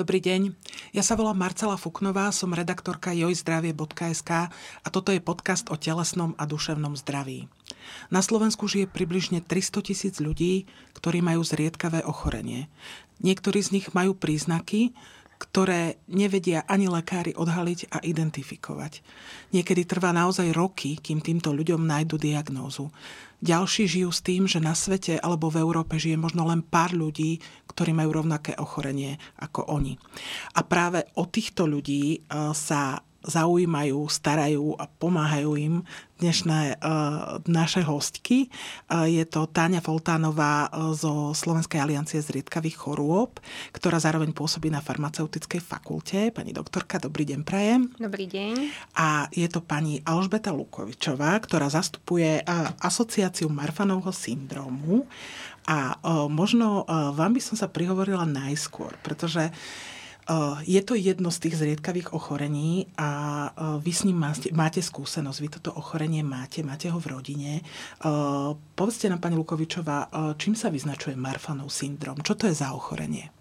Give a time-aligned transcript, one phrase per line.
[0.00, 0.56] Dobrý deň.
[0.96, 4.48] Ja sa volám Marcela Fuknová, som redaktorka jojzdravie.sk
[4.80, 7.52] a toto je podcast o telesnom a duševnom zdraví.
[8.08, 10.64] Na Slovensku žije približne 300 tisíc ľudí,
[10.96, 12.72] ktorí majú zriedkavé ochorenie.
[13.20, 14.96] Niektorí z nich majú príznaky,
[15.36, 19.04] ktoré nevedia ani lekári odhaliť a identifikovať.
[19.52, 22.88] Niekedy trvá naozaj roky, kým týmto ľuďom nájdu diagnózu.
[23.40, 27.40] Ďalší žijú s tým, že na svete alebo v Európe žije možno len pár ľudí,
[27.72, 29.96] ktorí majú rovnaké ochorenie ako oni.
[30.56, 32.18] A práve o týchto ľudí e,
[32.52, 35.74] sa zaujímajú, starajú a pomáhajú im
[36.20, 38.52] dnešné uh, naše hostky.
[38.88, 43.40] Uh, je to Táňa Foltánová uh, zo Slovenskej aliancie zriedkavých chorôb,
[43.72, 46.28] ktorá zároveň pôsobí na farmaceutickej fakulte.
[46.32, 47.92] Pani doktorka, dobrý deň prajem.
[47.96, 48.54] Dobrý deň.
[49.00, 52.44] A je to pani Alžbeta Lukovičová, ktorá zastupuje
[52.84, 55.08] asociáciu Marfanovho syndromu.
[55.68, 55.96] A
[56.26, 59.54] možno vám by som sa prihovorila najskôr, pretože uh,
[60.62, 63.10] je to jedno z tých zriedkavých ochorení a
[63.82, 67.52] vy s ním máte, máte skúsenosť, vy toto ochorenie máte, máte ho v rodine.
[68.78, 70.06] Povedzte nám, pani Lukovičová,
[70.38, 72.22] čím sa vyznačuje Marfanov syndrom?
[72.22, 73.34] Čo to je za ochorenie?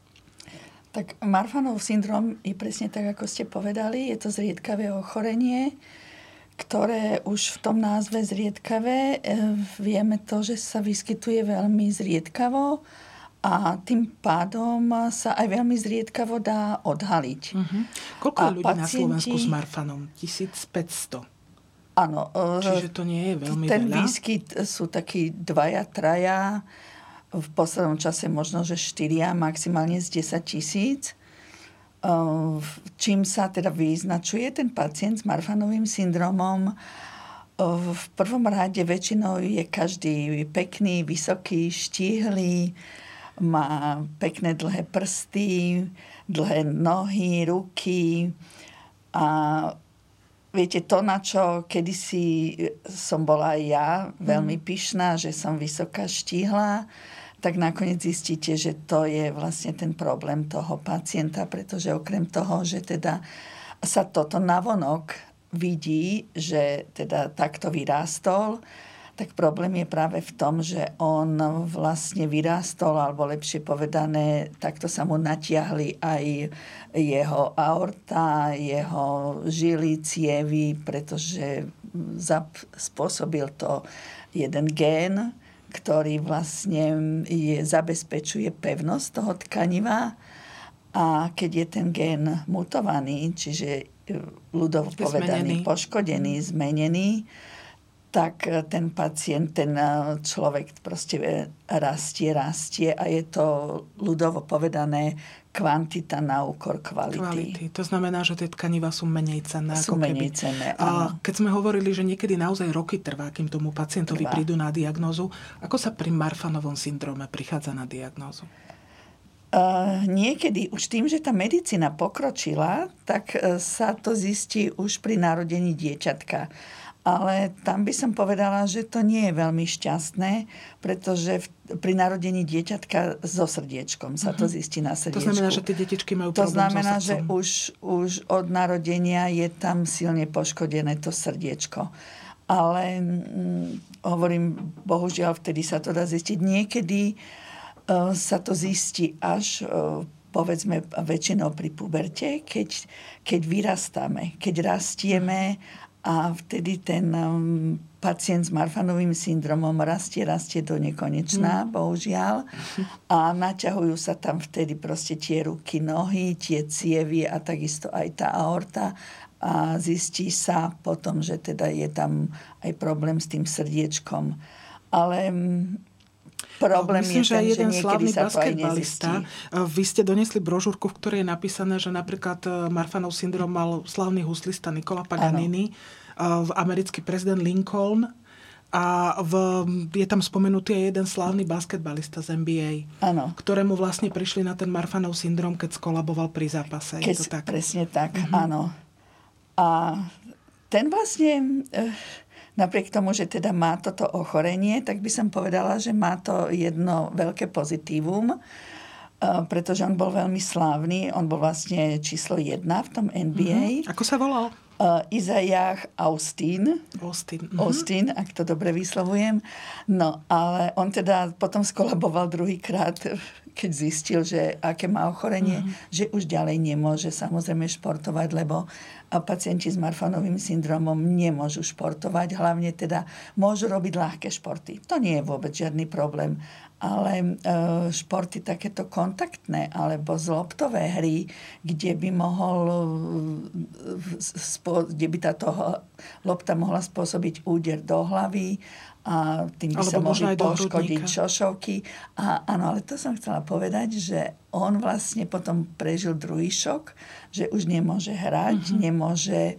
[0.89, 4.09] Tak Marfanov syndrom je presne tak, ako ste povedali.
[4.09, 5.77] Je to zriedkavé ochorenie,
[6.57, 9.21] ktoré už v tom názve zriedkavé
[9.77, 12.81] vieme to, že sa vyskytuje veľmi zriedkavo
[13.39, 14.83] a tým pádom
[15.15, 17.43] sa aj veľmi zriedkavo dá odhaliť.
[17.55, 17.81] Uh-huh.
[18.19, 18.83] Koľko je ľudí pacienti...
[18.83, 20.01] na Slovensku s Marfanom?
[20.19, 21.23] 1500?
[21.95, 22.21] Áno.
[22.35, 23.95] E, Čiže to nie je veľmi ten veľa?
[23.95, 26.67] Ten výskyt sú takí dvaja, traja,
[27.31, 31.03] v poslednom čase možno, že štyria, maximálne z 10 tisíc.
[31.11, 32.13] E,
[32.99, 36.71] čím sa teda vyznačuje ten pacient s Marfanovým syndromom?
[36.71, 36.73] E,
[37.63, 42.75] v prvom rade väčšinou je každý pekný, vysoký, štíhly,
[43.39, 45.83] má pekné dlhé prsty,
[46.29, 48.33] dlhé nohy, ruky
[49.15, 49.27] a
[50.53, 54.63] viete, to, na čo kedysi som bola aj ja veľmi mm.
[54.65, 56.89] pyšná, že som vysoká štíhla,
[57.39, 62.83] tak nakoniec zistíte, že to je vlastne ten problém toho pacienta, pretože okrem toho, že
[62.83, 63.23] teda
[63.79, 65.15] sa toto navonok
[65.55, 68.59] vidí, že teda takto vyrástol,
[69.19, 71.35] tak problém je práve v tom, že on
[71.67, 76.23] vlastne vyrástol, alebo lepšie povedané, takto sa mu natiahli aj
[76.95, 81.67] jeho aorta, jeho žily, cievy, pretože
[82.79, 83.83] spôsobil to
[84.31, 85.35] jeden gén,
[85.75, 86.95] ktorý vlastne
[87.27, 90.15] je, zabezpečuje pevnosť toho tkaniva.
[90.95, 93.83] A keď je ten gén mutovaný, čiže
[94.55, 97.27] ľudovo povedaný, poškodený, zmenený,
[98.09, 103.45] tak e, ten pacient, ten e, človek proste e, rastie, rastie a je to
[104.01, 105.13] ľudovo povedané
[105.49, 107.21] kvantita na úkor kvality.
[107.21, 107.63] kvality.
[107.73, 109.77] To znamená, že tie tkaniva sú menej cenné.
[109.77, 110.37] Sú ako menej keby.
[110.37, 114.33] cenné, A keď sme hovorili, že niekedy naozaj roky trvá, kým tomu pacientovi trvá.
[114.37, 115.29] prídu na diagnózu,
[115.61, 118.45] ako sa pri Marfanovom syndróme prichádza na diagnózu?
[119.49, 125.17] Uh, niekedy už tým, že tá medicína pokročila, tak uh, sa to zistí už pri
[125.17, 126.53] narodení dieťatka
[127.07, 130.31] ale tam by som povedala, že to nie je veľmi šťastné,
[130.83, 131.47] pretože v,
[131.79, 134.51] pri narodení dieťatka so srdiečkom sa to mhm.
[134.51, 135.23] zistí na srdiečku.
[135.23, 137.47] To znamená, že tie detičky majú To znamená, so že už,
[137.79, 141.87] už od narodenia je tam silne poškodené to srdiečko.
[142.49, 146.37] Ale hm, hovorím, bohužiaľ, vtedy sa to dá zistiť.
[146.41, 152.85] Niekedy uh, sa to zistí až uh, povedzme väčšinou pri puberte, keď,
[153.25, 155.57] keď vyrastáme, keď rastieme
[155.99, 161.69] a vtedy ten um, pacient s Marfanovým syndromom rastie, rastie do nekonečná, mm.
[161.75, 162.47] bohužiaľ.
[163.11, 168.31] A naťahujú sa tam vtedy proste tie ruky, nohy, tie cievy a takisto aj tá
[168.31, 168.95] aorta.
[169.39, 172.31] A zistí sa potom, že teda je tam
[172.63, 174.39] aj problém s tým srdiečkom.
[174.95, 175.88] Ale mm,
[176.59, 179.11] problém Myslím, je že ten, jeden že slavný basketbalista,
[179.55, 184.21] vy ste donesli brožúrku, v ktorej je napísané, že napríklad e, Marfanov syndrom mal slavný
[184.27, 185.71] huslista Nikola Paganini.
[185.71, 188.11] Ano v americký prezident Lincoln
[188.69, 189.33] a v,
[189.97, 192.71] je tam spomenutý aj jeden slávny basketbalista z NBA,
[193.01, 193.33] ano.
[193.33, 197.01] ktorému vlastne prišli na ten Marfanov syndrom, keď skolaboval pri zápase.
[197.01, 197.49] Keď, je to tak?
[197.49, 198.45] Presne tak, uh-huh.
[198.45, 198.69] áno.
[199.57, 199.97] A
[200.69, 201.89] ten vlastne, eh,
[202.59, 207.09] napriek tomu, že teda má toto ochorenie, tak by som povedala, že má to jedno
[207.15, 211.15] veľké pozitívum, eh, pretože on bol veľmi slávny.
[211.15, 213.87] On bol vlastne číslo jedna v tom NBA.
[213.87, 213.91] Uh-huh.
[213.95, 214.51] Ako sa volal?
[214.79, 216.79] Uh, Izajach Austin.
[217.03, 217.51] Austin.
[217.51, 217.59] Mhm.
[217.59, 219.43] Austin, ak to dobre vyslovujem.
[219.91, 222.95] No, ale on teda potom skolaboval druhýkrát,
[223.59, 225.91] keď zistil, že aké má ochorenie, mm-hmm.
[225.91, 228.71] že už ďalej nemôže samozrejme športovať, lebo
[229.27, 233.03] pacienti s Marfanovým syndromom nemôžu športovať, hlavne teda
[233.35, 234.79] môžu robiť ľahké športy.
[234.87, 236.39] To nie je vôbec žiadny problém
[236.79, 237.25] ale e,
[237.91, 241.27] športy takéto kontaktné alebo zloptové hry,
[241.59, 242.59] kde by mohol
[244.15, 245.51] e, kde by táto
[246.23, 248.63] lopta mohla spôsobiť úder do hlavy
[249.03, 251.75] a tým by alebo sa mohli poškodiť šošovky.
[252.19, 254.19] A, áno, ale to som chcela povedať, že
[254.51, 256.95] on vlastne potom prežil druhý šok,
[257.31, 258.79] že už nemôže hrať, uh-huh.
[258.79, 259.55] nemôže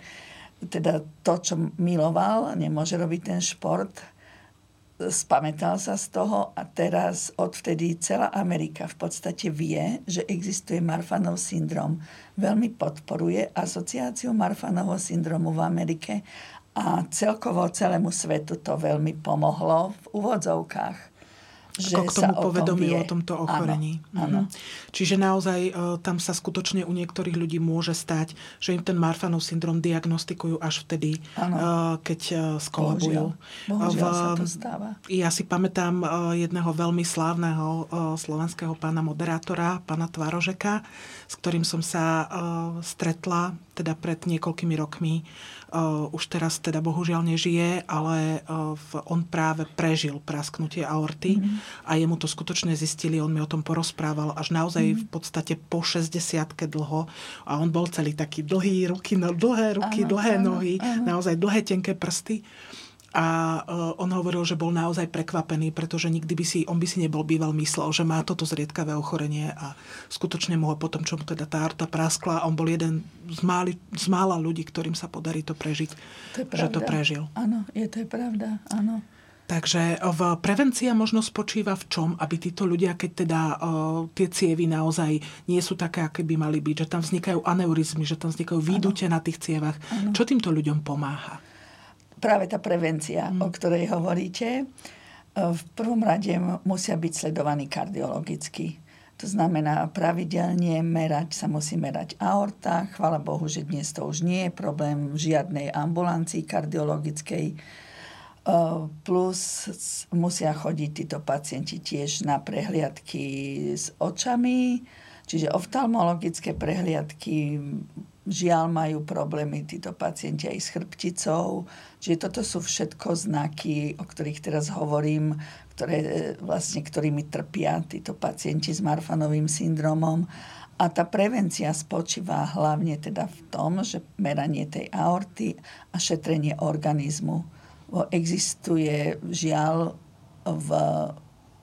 [0.60, 3.96] teda to, čo miloval, nemôže robiť ten šport
[5.08, 11.40] spamätal sa z toho a teraz odvtedy celá Amerika v podstate vie, že existuje Marfanov
[11.40, 11.96] syndrom.
[12.36, 16.14] Veľmi podporuje asociáciu Marfanovho syndromu v Amerike
[16.76, 21.09] a celkovo celému svetu to veľmi pomohlo v úvodzovkách
[21.80, 24.00] že ako k tomu povedomiu o, tom o tomto ochorení.
[24.12, 24.40] Áno, áno.
[24.44, 24.52] Mhm.
[24.90, 29.44] Čiže naozaj e, tam sa skutočne u niektorých ľudí môže stať, že im ten Marfanov
[29.44, 31.54] syndrom diagnostikujú až vtedy, áno.
[31.56, 31.60] E,
[32.04, 33.24] keď e, skolabujú.
[33.68, 34.88] Bohužiaľ, Bohužiaľ sa to stáva.
[35.08, 36.02] Ja si pamätám
[36.36, 40.82] jedného veľmi slávneho slovenského pána moderátora, pána Tvarožeka,
[41.26, 42.26] s ktorým som sa
[42.82, 45.24] stretla teda pred niekoľkými rokmi
[46.10, 48.42] už teraz teda bohužiaľ nežije, ale
[48.74, 51.86] v, on práve prežil prasknutie aorty mm.
[51.86, 54.96] a jemu to skutočne zistili, on mi o tom porozprával až naozaj mm.
[54.98, 56.10] v podstate po 60
[56.66, 57.06] dlho
[57.46, 61.06] a on bol celý taký dlhý ruky, dlhé ruky, áno, dlhé áno, nohy, áno.
[61.06, 62.42] naozaj dlhé tenké prsty.
[63.10, 67.02] A uh, on hovoril, že bol naozaj prekvapený, pretože nikdy by si, on by si
[67.02, 69.74] nebol býval myslel, že má toto zriedkavé ochorenie a
[70.06, 73.74] skutočne mu ho potom, čo mu teda tá arta praskla, on bol jeden z, máli,
[73.98, 75.90] z mála ľudí, ktorým sa podarí to prežiť,
[76.38, 77.26] to je že to prežil.
[77.34, 79.02] Áno, je to je pravda, áno.
[79.50, 84.70] Takže v prevencia možno spočíva v čom, aby títo ľudia, keď teda uh, tie cievy
[84.70, 85.18] naozaj
[85.50, 89.10] nie sú také, aké by mali byť, že tam vznikajú aneurizmy, že tam vznikajú výdute
[89.10, 89.74] na tých cievach.
[89.90, 90.14] Ano.
[90.14, 91.42] Čo týmto ľuďom pomáha?
[92.20, 93.40] Práve tá prevencia, mm.
[93.40, 94.62] o ktorej hovoríte.
[94.62, 94.64] E,
[95.34, 96.36] v prvom rade
[96.68, 98.78] musia byť sledovaní kardiologicky.
[99.20, 102.88] To znamená, pravidelne merať sa musí merať aorta.
[102.96, 107.46] Chvala Bohu, že dnes to už nie je problém v žiadnej ambulancii kardiologickej.
[107.52, 107.56] E,
[109.04, 109.40] plus
[110.12, 113.24] musia chodiť títo pacienti tiež na prehliadky
[113.76, 114.84] s očami,
[115.28, 117.60] čiže oftalmologické prehliadky
[118.30, 121.66] Žiaľ majú problémy títo pacienti aj s chrbticou.
[121.98, 125.34] Čiže toto sú všetko znaky, o ktorých teraz hovorím,
[125.74, 130.30] ktoré, e, vlastne, ktorými trpia títo pacienti s Marfanovým syndromom.
[130.78, 135.58] A tá prevencia spočíva hlavne teda v tom, že meranie tej aorty
[135.90, 137.42] a šetrenie organizmu.
[138.14, 139.98] Existuje žiaľ
[140.46, 140.68] v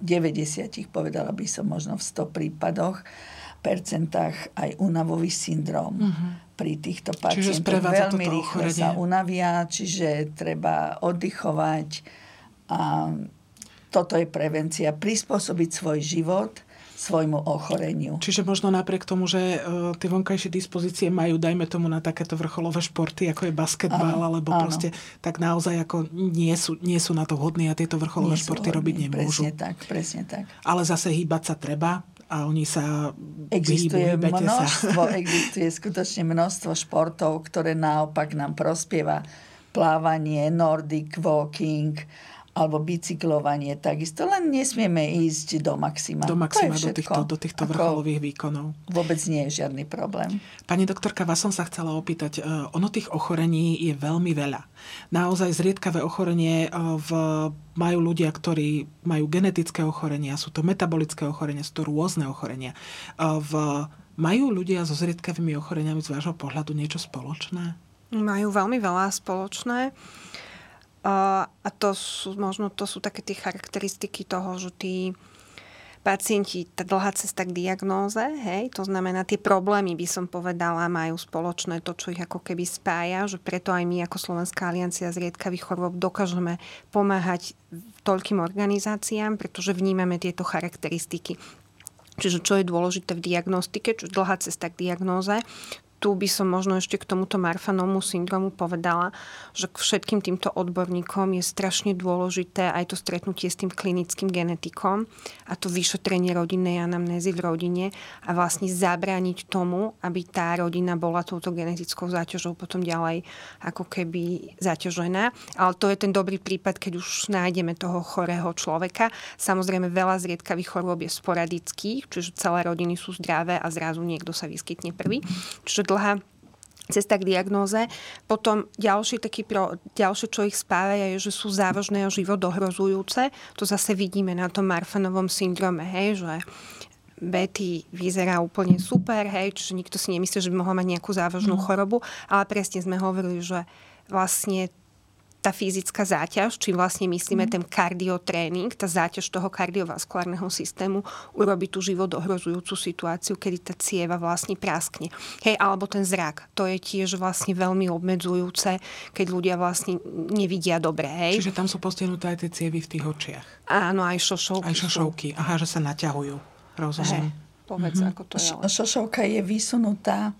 [0.04, 3.02] 90, povedala by som možno v 100 prípadoch,
[3.62, 5.96] percentách aj únavový syndrom.
[5.98, 7.86] Uh-huh pri týchto pacientoch.
[7.86, 8.82] Veľmi rýchlo ochorenie.
[8.82, 12.02] sa unavia, čiže treba oddychovať
[12.74, 13.14] a
[13.94, 14.90] toto je prevencia.
[14.90, 16.66] Prispôsobiť svoj život
[16.98, 18.18] svojmu ochoreniu.
[18.18, 22.82] Čiže možno napriek tomu, že uh, tie vonkajšie dispozície majú, dajme tomu, na takéto vrcholové
[22.82, 24.66] športy, ako je basketbal, áno, alebo áno.
[24.66, 24.90] proste
[25.22, 28.74] tak naozaj ako nie sú, nie sú na to hodní a tieto vrcholové nie športy
[28.74, 29.46] hodní, robiť nemôžu.
[29.46, 30.44] Presne tak, presne tak.
[30.66, 33.16] Ale zase hýbať sa treba, a oni sa
[33.48, 35.16] Existuje množstvo, sa.
[35.22, 39.24] existuje skutočne množstvo športov, ktoré naopak nám prospieva.
[39.72, 41.96] Plávanie, nordic walking,
[42.58, 46.26] alebo bicyklovanie takisto, len nesmieme ísť do maxima.
[46.26, 48.74] Do maxima, do týchto, do týchto vrcholových výkonov.
[48.90, 50.42] Vôbec nie je žiadny problém.
[50.66, 54.66] Pani doktorka, vás som sa chcela opýtať, e, ono tých ochorení je veľmi veľa.
[55.14, 57.10] Naozaj zriedkavé ochorenie e, v,
[57.78, 62.74] majú ľudia, ktorí majú genetické ochorenia, sú to metabolické ochorenia, sú to rôzne ochorenia.
[62.74, 62.78] E,
[63.22, 63.54] v,
[64.18, 67.78] majú ľudia so zriedkavými ochoreniami z vášho pohľadu niečo spoločné?
[68.10, 69.94] Majú veľmi veľa spoločné.
[71.08, 74.96] A to sú, možno to sú také tie charakteristiky toho, že tí
[76.04, 81.20] pacienti, tá dlhá cesta k diagnóze, hej, to znamená tie problémy, by som povedala, majú
[81.20, 85.68] spoločné to, čo ich ako keby spája, že preto aj my ako Slovenská aliancia zriedkavých
[85.68, 86.64] chorôb dokážeme
[86.96, 87.60] pomáhať
[88.08, 91.36] toľkým organizáciám, pretože vnímame tieto charakteristiky.
[92.24, 95.44] Čiže čo je dôležité v diagnostike, čo dlhá cesta k diagnóze,
[95.98, 99.10] tu by som možno ešte k tomuto Marfanovmu syndromu povedala,
[99.58, 105.10] že k všetkým týmto odborníkom je strašne dôležité aj to stretnutie s tým klinickým genetikom
[105.50, 107.86] a to vyšetrenie rodinnej anamnézy v rodine
[108.30, 113.26] a vlastne zabrániť tomu, aby tá rodina bola touto genetickou záťažou potom ďalej
[113.66, 115.34] ako keby zaťažená.
[115.58, 119.10] Ale to je ten dobrý prípad, keď už nájdeme toho chorého človeka.
[119.42, 124.46] Samozrejme veľa zriedkavých chorôb je sporadických, čiže celé rodiny sú zdravé a zrazu niekto sa
[124.46, 125.26] vyskytne prvý.
[125.66, 126.20] Čiže dlhá
[126.88, 127.88] cesta k diagnóze.
[128.26, 133.32] Potom ďalší taký pro, ďalšie, čo ich spája, je, že sú závažné a život ohrozujúce.
[133.60, 136.34] To zase vidíme na tom Marfanovom syndrome, hej, že
[137.18, 141.58] Betty vyzerá úplne super, hej, čiže nikto si nemyslí, že by mohla mať nejakú závažnú
[141.58, 141.64] mm.
[141.66, 141.98] chorobu,
[142.30, 143.66] ale presne sme hovorili, že
[144.08, 144.70] vlastne
[145.48, 147.52] tá fyzická záťaž, či vlastne myslíme mm.
[147.56, 151.08] ten kardiotréning, tá záťaž toho kardiovaskulárneho systému
[151.40, 155.08] urobi tú život ohrozujúcu situáciu, kedy tá cieva vlastne praskne.
[155.48, 156.52] Hej, alebo ten zrak.
[156.52, 158.84] To je tiež vlastne veľmi obmedzujúce,
[159.16, 160.04] keď ľudia vlastne
[160.36, 161.08] nevidia dobre.
[161.08, 161.40] Hej.
[161.40, 163.72] Čiže tam sú postihnuté aj tie cievy v tých očiach.
[163.72, 164.68] Áno, aj šošovky.
[164.68, 165.28] Aj šošovky.
[165.32, 165.40] Sú.
[165.40, 166.36] Aha, že sa naťahujú.
[166.76, 167.32] Rozumiem.
[167.32, 168.12] Hej, povedz, mm-hmm.
[168.12, 168.52] ako to je.
[168.68, 170.36] Šošovka je vysunutá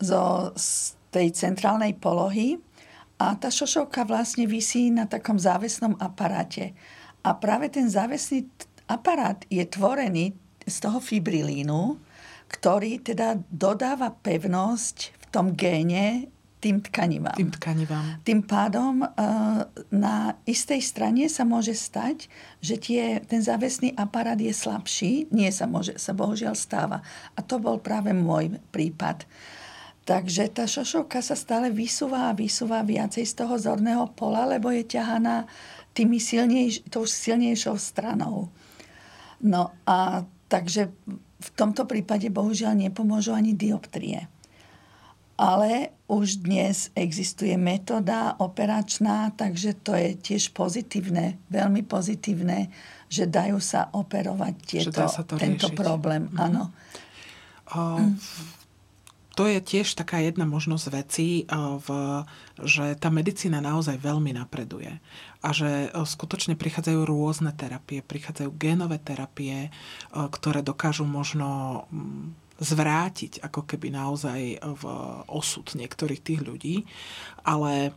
[0.00, 2.56] zo z tej centrálnej polohy
[3.16, 6.76] a tá šošovka vlastne vysí na takom závesnom aparáte.
[7.24, 8.46] A práve ten závesný
[8.86, 11.96] aparát je tvorený z toho fibrilínu,
[12.46, 17.36] ktorý teda dodáva pevnosť v tom géne tým tkanivám.
[17.36, 18.04] Tým tkanivám.
[18.24, 19.08] Tým pádom e,
[19.92, 22.26] na istej strane sa môže stať,
[22.58, 25.30] že tie, ten závesný aparát je slabší.
[25.30, 27.04] Nie sa môže, sa bohužiaľ stáva.
[27.36, 29.28] A to bol práve môj prípad.
[30.06, 34.86] Takže tá šošovka sa stále vysúva a vysúva viacej z toho zorného pola, lebo je
[34.86, 35.50] ťahaná
[35.90, 38.46] tými silnejš- tou silnejšou stranou.
[39.42, 40.94] No a takže
[41.42, 44.30] v tomto prípade bohužiaľ nepomôžu ani dioptrie.
[45.36, 52.72] Ale už dnes existuje metóda operačná, takže to je tiež pozitívne, veľmi pozitívne,
[53.10, 55.76] že dajú sa operovať tieto, sa to tento riešiť.
[55.76, 56.30] problém.
[56.30, 56.46] Mm-hmm.
[56.46, 56.62] Áno.
[57.68, 58.16] Uh,
[59.36, 61.88] to je tiež taká jedna možnosť vecí, eh, v,
[62.64, 64.96] že tá medicína naozaj veľmi napreduje
[65.44, 69.70] a že eh, skutočne prichádzajú rôzne terapie, prichádzajú génové terapie, eh,
[70.10, 74.82] ktoré dokážu možno mm, zvrátiť ako keby naozaj v
[75.28, 76.88] osud niektorých tých ľudí,
[77.44, 77.92] ale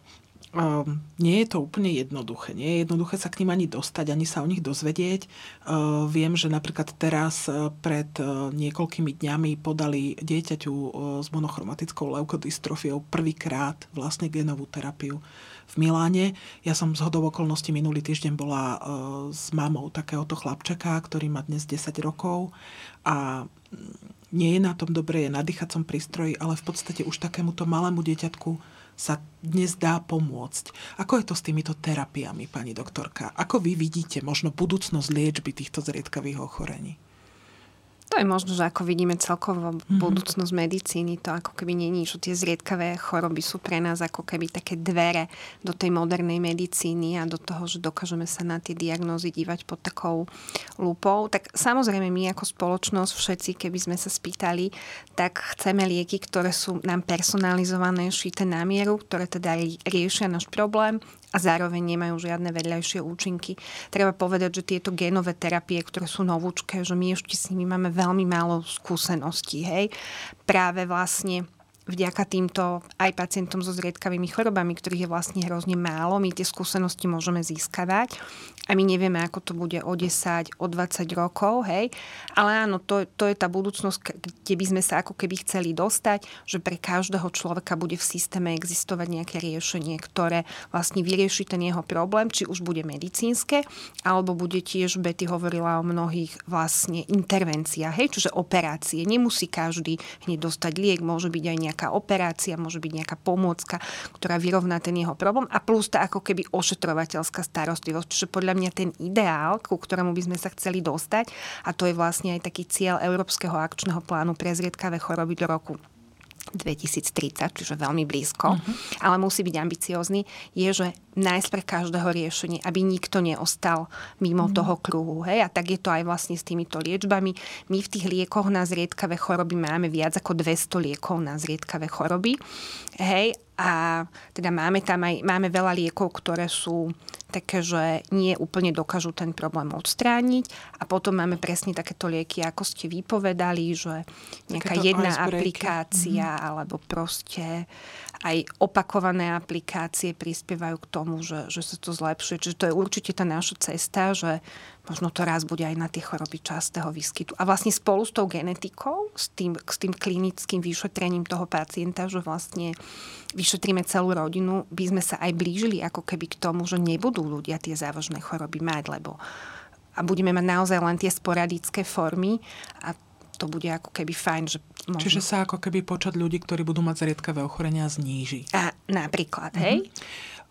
[0.50, 2.58] Um, nie je to úplne jednoduché.
[2.58, 5.30] Nie je jednoduché sa k ním ani dostať, ani sa o nich dozvedieť.
[5.70, 10.90] Uh, viem, že napríklad teraz uh, pred uh, niekoľkými dňami podali dieťaťu uh,
[11.22, 15.22] s monochromatickou leukodystrofiou prvýkrát vlastne genovú terapiu
[15.70, 16.34] v Miláne.
[16.66, 18.82] Ja som z hodov okolností minulý týždeň bola
[19.30, 22.50] s mamou takéhoto chlapčaka, ktorý má dnes 10 rokov
[23.06, 27.22] a mm, nie je na tom dobre, je na dýchacom prístroji, ale v podstate už
[27.22, 30.76] takémuto malému dieťatku sa dnes dá pomôcť.
[31.00, 33.32] Ako je to s týmito terapiami, pani doktorka?
[33.32, 37.00] Ako vy vidíte možno budúcnosť liečby týchto zriedkavých ochorení?
[38.10, 40.02] To je možno, že ako vidíme celkovo mm-hmm.
[40.02, 44.50] budúcnosť medicíny, to ako keby není, že tie zriedkavé choroby sú pre nás ako keby
[44.50, 45.30] také dvere
[45.62, 49.86] do tej modernej medicíny a do toho, že dokážeme sa na tie diagnózy dívať pod
[49.86, 50.26] takou
[50.82, 51.30] lúpou.
[51.30, 54.74] Tak samozrejme my ako spoločnosť všetci, keby sme sa spýtali,
[55.14, 59.54] tak chceme lieky, ktoré sú nám personalizované, šité na mieru, ktoré teda
[59.86, 60.98] riešia náš problém
[61.30, 63.54] a zároveň nemajú žiadne vedľajšie účinky.
[63.94, 67.94] Treba povedať, že tieto genové terapie, ktoré sú novúčké, že my ešte s nimi máme
[67.94, 69.62] veľmi málo skúseností.
[69.62, 69.94] Hej?
[70.50, 71.46] Práve vlastne
[71.90, 77.10] vďaka týmto aj pacientom so zriedkavými chorobami, ktorých je vlastne hrozne málo, my tie skúsenosti
[77.10, 78.22] môžeme získavať
[78.70, 81.90] a my nevieme, ako to bude o 10, o 20 rokov, hej.
[82.38, 86.30] Ale áno, to, to je tá budúcnosť, kde by sme sa ako keby chceli dostať,
[86.46, 91.82] že pre každého človeka bude v systéme existovať nejaké riešenie, ktoré vlastne vyrieši ten jeho
[91.82, 93.66] problém, či už bude medicínske,
[94.06, 99.02] alebo bude tiež, Betty hovorila o mnohých vlastne intervenciách, hej, čiže operácie.
[99.02, 99.98] Nemusí každý
[100.30, 103.80] hneď dostať liek, môže byť aj nejaká operácia, môže byť nejaká pomôcka,
[104.20, 108.08] ktorá vyrovná ten jeho problém a plus tá ako keby ošetrovateľská starostlivosť.
[108.12, 111.32] Čiže podľa mňa ten ideál, ku ktorému by sme sa chceli dostať,
[111.64, 115.80] a to je vlastne aj taký cieľ Európskeho akčného plánu pre zriedkavé choroby do roku
[116.54, 118.74] 2030, čiže veľmi blízko, uh-huh.
[119.06, 120.26] ale musí byť ambiciózny,
[120.58, 120.88] je, že
[121.20, 123.92] nájsť pre každého riešenie, aby nikto neostal
[124.24, 124.58] mimo uh-huh.
[124.58, 125.26] toho kruhu.
[125.28, 125.46] Hej?
[125.46, 127.36] A tak je to aj vlastne s týmito liečbami.
[127.68, 132.40] My v tých liekoch na zriedkavé choroby máme viac ako 200 liekov na zriedkavé choroby.
[133.02, 133.36] Hej?
[133.60, 136.88] A teda máme tam aj máme veľa liekov, ktoré sú
[137.30, 140.50] také, že nie úplne dokážu ten problém odstrániť
[140.82, 144.02] a potom máme presne takéto lieky, ako ste vypovedali, že
[144.50, 146.48] nejaká takéto jedna aplikácia mm-hmm.
[146.50, 147.70] alebo proste
[148.26, 152.42] aj opakované aplikácie prispievajú k tomu, že, že sa to zlepšuje.
[152.42, 154.42] Čiže to je určite tá naša cesta, že
[154.90, 157.38] možno to raz bude aj na tie choroby častého výskytu.
[157.38, 162.20] A vlastne spolu s tou genetikou, s tým, s tým klinickým vyšetrením toho pacienta, že
[162.26, 162.74] vlastne
[163.38, 167.62] vyšetríme celú rodinu, by sme sa aj blížili ako keby k tomu, že nebudú ľudia
[167.62, 169.22] tie závažné choroby mať, lebo
[169.94, 172.40] a budeme mať naozaj len tie sporadické formy
[172.88, 172.96] a
[173.40, 174.44] to bude ako keby fajn.
[174.52, 174.58] Že
[174.92, 175.04] možno...
[175.04, 178.48] Čiže sa ako keby počet ľudí, ktorí budú mať zriedkavé ochorenia, zníži.
[178.52, 179.64] A napríklad, mm-hmm.
[179.64, 179.78] hej?